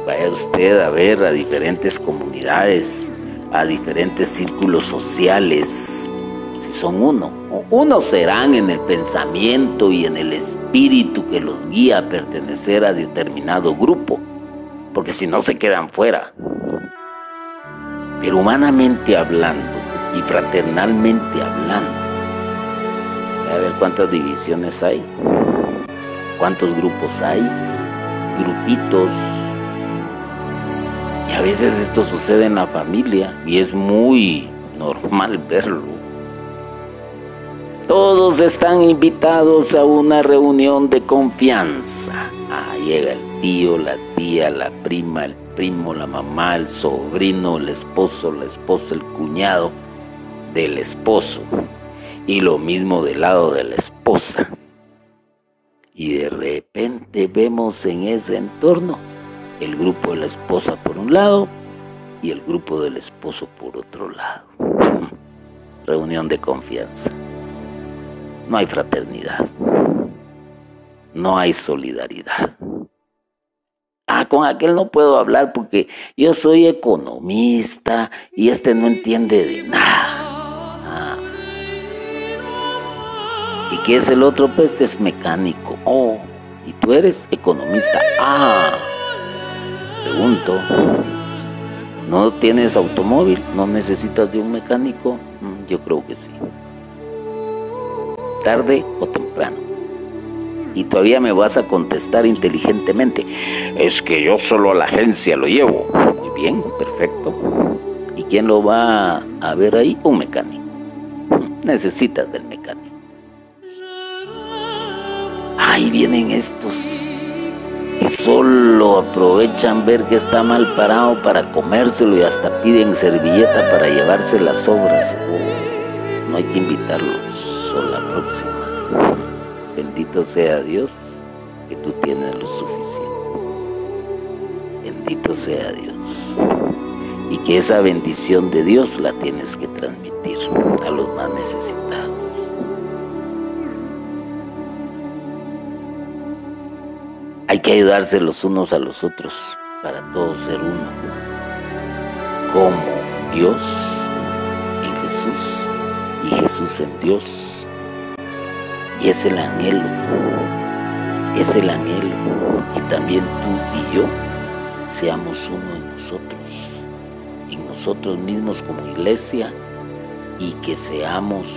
vaya 0.07 0.29
usted 0.29 0.81
a 0.81 0.91
ver 0.91 1.25
a 1.25 1.31
diferentes 1.31 1.99
comunidades, 1.99 3.13
a 3.53 3.65
diferentes 3.65 4.29
círculos 4.29 4.85
sociales 4.85 6.13
si 6.59 6.73
son 6.73 7.03
uno. 7.03 7.33
Uno 7.71 8.01
serán 8.01 8.55
en 8.55 8.69
el 8.69 8.81
pensamiento 8.81 9.91
y 9.91 10.05
en 10.05 10.19
el 10.19 10.35
espíritu 10.35 11.27
que 11.29 11.41
los 11.41 11.67
guía 11.69 11.99
a 11.99 12.09
pertenecer 12.09 12.85
a 12.85 12.93
determinado 12.93 13.75
grupo, 13.75 14.21
porque 14.95 15.11
si 15.11 15.27
no 15.27 15.41
se 15.41 15.59
quedan 15.59 15.91
fuera. 15.91 16.33
Pero 18.21 18.39
humanamente 18.39 19.17
hablando 19.17 19.79
y 20.17 20.23
fraternalmente 20.23 21.43
hablando, 21.43 21.91
a 23.53 23.59
ver 23.59 23.73
cuántas 23.79 24.11
divisiones 24.11 24.83
hay, 24.83 25.05
cuántos 26.39 26.75
grupos 26.75 27.21
hay, 27.21 27.43
grupitos. 28.39 29.11
Y 31.29 31.33
a 31.33 31.41
veces 31.43 31.79
esto 31.81 32.03
sucede 32.03 32.47
en 32.47 32.55
la 32.55 32.67
familia 32.69 33.35
y 33.45 33.59
es 33.59 33.75
muy 33.75 34.49
normal 34.79 35.39
verlo. 35.39 35.83
Todos 37.89 38.41
están 38.41 38.83
invitados 38.83 39.75
a 39.75 39.85
una 39.85 40.23
reunión 40.23 40.89
de 40.89 41.03
confianza. 41.03 42.31
Ah, 42.57 42.77
llega 42.77 43.15
el 43.15 43.41
tío, 43.41 43.77
la 43.77 43.97
tía, 44.15 44.49
la 44.49 44.71
prima, 44.85 45.25
el 45.25 45.35
primo, 45.57 45.93
la 45.93 46.07
mamá, 46.07 46.55
el 46.55 46.69
sobrino, 46.69 47.57
el 47.57 47.69
esposo, 47.69 48.31
la 48.31 48.45
esposa, 48.45 48.95
el 48.95 49.03
cuñado 49.03 49.73
del 50.55 50.79
esposo. 50.79 51.43
Y 52.29 52.41
lo 52.41 52.57
mismo 52.59 53.03
del 53.03 53.23
lado 53.23 53.51
de 53.51 53.65
la 53.65 53.75
esposa. 53.75 54.49
Y 55.95 56.13
de 56.13 56.31
repente 56.31 57.27
vemos 57.27 57.85
en 57.87 58.05
ese 58.05 58.37
entorno 58.37 59.01
el 59.59 59.75
grupo 59.75 60.13
de 60.13 60.19
la 60.19 60.27
esposa 60.27 60.77
por 60.77 60.97
un 60.97 61.13
lado 61.13 61.49
y 62.23 62.31
el 62.31 62.41
grupo 62.41 62.81
del 62.81 62.99
esposo 62.99 63.49
por 63.59 63.77
otro 63.77 64.11
lado. 64.11 64.47
Reunión 65.87 66.29
de 66.29 66.39
confianza 66.39 67.11
no 68.49 68.59
hay 68.59 68.67
fraternidad, 68.67 69.49
no 71.15 71.39
hay 71.39 71.53
solidaridad. 71.53 72.57
Ah, 74.07 74.27
con 74.29 74.45
aquel 74.45 74.75
no 74.75 74.91
puedo 74.91 75.19
hablar 75.19 75.53
porque 75.53 75.89
yo 76.17 76.35
soy 76.35 76.67
economista 76.67 78.11
y 78.33 78.51
este 78.51 78.75
no 78.75 78.87
entiende 78.87 79.45
de 79.45 79.63
nada. 79.63 80.79
Ah. 80.85 81.17
¿Y 83.73 83.79
qué 83.79 83.97
es 83.97 84.11
el 84.11 84.23
otro? 84.23 84.55
Pues 84.55 84.81
es 84.81 85.01
mecánico. 85.01 85.79
Oh, 85.85 86.19
y 86.67 86.73
tú 86.75 86.93
eres 86.93 87.27
economista. 87.31 88.01
Ah, 88.21 88.77
pregunto. 90.05 90.61
¿No 92.11 92.35
tienes 92.35 92.77
automóvil? 92.77 93.43
¿No 93.57 93.67
necesitas 93.67 94.31
de 94.31 94.39
un 94.39 94.53
mecánico? 94.53 95.19
Mm, 95.41 95.67
yo 95.67 95.81
creo 95.81 96.07
que 96.07 96.15
sí 96.15 96.31
tarde 98.45 98.85
o 99.01 99.07
temprano. 99.07 99.57
Y 100.75 100.85
todavía 100.85 101.21
me 101.21 101.33
vas 101.33 101.57
a 101.57 101.65
contestar 101.69 102.27
inteligentemente, 102.27 103.25
es 103.77 104.03
que 104.03 104.23
yo 104.23 104.39
solo 104.39 104.73
a 104.73 104.75
la 104.75 104.85
agencia 104.87 105.37
lo 105.37 105.47
llevo. 105.47 105.89
Muy 106.21 106.43
bien, 106.43 106.65
perfecto. 106.79 107.35
¿Y 108.17 108.25
quién 108.25 108.47
lo 108.47 108.63
va 108.63 109.23
a 109.41 109.55
ver 109.55 109.77
ahí? 109.77 109.97
Un 110.03 110.19
mecánico. 110.19 110.65
Necesitas 111.63 112.31
del 112.33 112.45
mecánico. 112.45 112.97
Ahí 115.59 115.91
vienen 115.91 116.31
estos 116.31 117.11
que 117.99 118.09
solo 118.09 118.99
aprovechan 118.99 119.87
ver 119.87 120.05
que 120.05 120.17
está 120.17 120.43
mal 120.43 120.75
parado 120.75 121.23
para 121.23 121.53
comérselo 121.53 122.17
y 122.17 122.23
hasta 122.23 122.61
piden 122.63 122.97
servilleta 122.97 123.71
para 123.71 123.89
llevarse 123.89 124.41
las 124.41 124.69
obras. 124.69 125.17
no 126.29 126.37
hay 126.37 126.45
que 126.45 126.59
invitarlos 126.59 127.55
la 127.91 128.01
próxima. 128.09 129.24
Bendito 129.77 130.23
sea 130.23 130.61
Dios 130.61 130.93
que 131.69 131.75
tú 131.75 131.91
tienes 132.03 132.33
lo 132.37 132.47
suficiente. 132.47 133.11
Bendito 134.85 135.35
sea 135.35 135.73
Dios. 135.73 136.37
Y 137.29 137.39
que 137.39 137.57
esa 137.57 137.81
bendición 137.81 138.53
de 138.53 138.63
Dios 138.63 139.01
la 139.01 139.13
tienes 139.15 139.57
que 139.57 139.67
transmitir 139.67 140.39
a 140.87 140.91
los 140.91 141.13
más 141.17 141.29
necesitados. 141.35 142.25
Hay 147.49 147.59
que 147.59 147.73
ayudarse 147.73 148.21
los 148.21 148.45
unos 148.45 148.73
a 148.73 148.79
los 148.79 149.03
otros 149.03 149.59
para 149.83 150.13
todos 150.13 150.39
ser 150.39 150.61
uno. 150.61 150.89
Como 152.53 152.77
Dios 153.35 153.61
en 154.85 154.95
Jesús 155.03 155.59
y 156.25 156.35
Jesús 156.43 156.79
en 156.79 157.01
Dios 157.01 157.54
y 159.05 159.11
es 159.11 159.27
el 159.27 159.37
anhelo, 159.37 159.85
es 161.37 161.55
el 161.57 161.69
anhelo. 161.69 162.17
Que 162.73 162.81
también 162.89 163.23
tú 163.43 163.51
y 163.79 163.97
yo 163.97 164.05
seamos 164.89 165.51
uno 165.51 165.77
en 165.77 165.93
nosotros, 165.93 166.71
en 167.51 167.67
nosotros 167.67 168.19
mismos 168.19 168.63
como 168.63 168.81
iglesia 168.93 169.53
y 170.39 170.53
que 170.53 170.75
seamos 170.75 171.53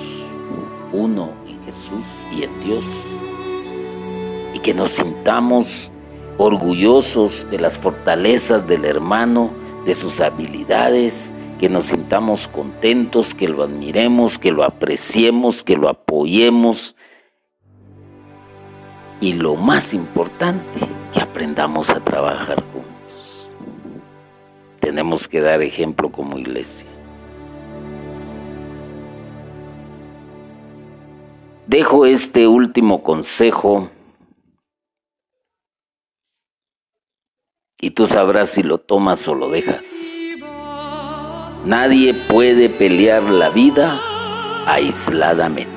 uno 0.91 1.31
en 1.47 1.63
Jesús 1.63 2.03
y 2.29 2.43
en 2.43 2.63
Dios. 2.65 2.85
Y 4.53 4.59
que 4.59 4.73
nos 4.73 4.89
sintamos 4.89 5.89
orgullosos 6.37 7.49
de 7.49 7.59
las 7.59 7.77
fortalezas 7.77 8.67
del 8.67 8.83
hermano, 8.83 9.51
de 9.85 9.93
sus 9.93 10.19
habilidades, 10.19 11.33
que 11.61 11.69
nos 11.69 11.85
sintamos 11.85 12.49
contentos, 12.49 13.33
que 13.33 13.47
lo 13.47 13.63
admiremos, 13.63 14.37
que 14.37 14.51
lo 14.51 14.65
apreciemos, 14.65 15.63
que 15.63 15.77
lo 15.77 15.87
apoyemos, 15.87 16.97
y 19.19 19.33
lo 19.33 19.55
más 19.55 19.93
importante, 19.93 20.79
que 21.13 21.21
aprendamos 21.21 21.89
a 21.89 21.99
trabajar 21.99 22.63
juntos. 22.71 23.49
Tenemos 24.79 25.27
que 25.27 25.41
dar 25.41 25.61
ejemplo 25.61 26.11
como 26.11 26.37
iglesia. 26.37 26.87
Dejo 31.65 32.05
este 32.05 32.47
último 32.47 33.03
consejo 33.03 33.89
y 37.79 37.91
tú 37.91 38.07
sabrás 38.07 38.51
si 38.51 38.63
lo 38.63 38.77
tomas 38.77 39.27
o 39.27 39.35
lo 39.35 39.49
dejas. 39.49 40.05
Nadie 41.65 42.13
puede 42.13 42.69
pelear 42.69 43.23
la 43.23 43.49
vida 43.49 43.99
aisladamente. 44.65 45.76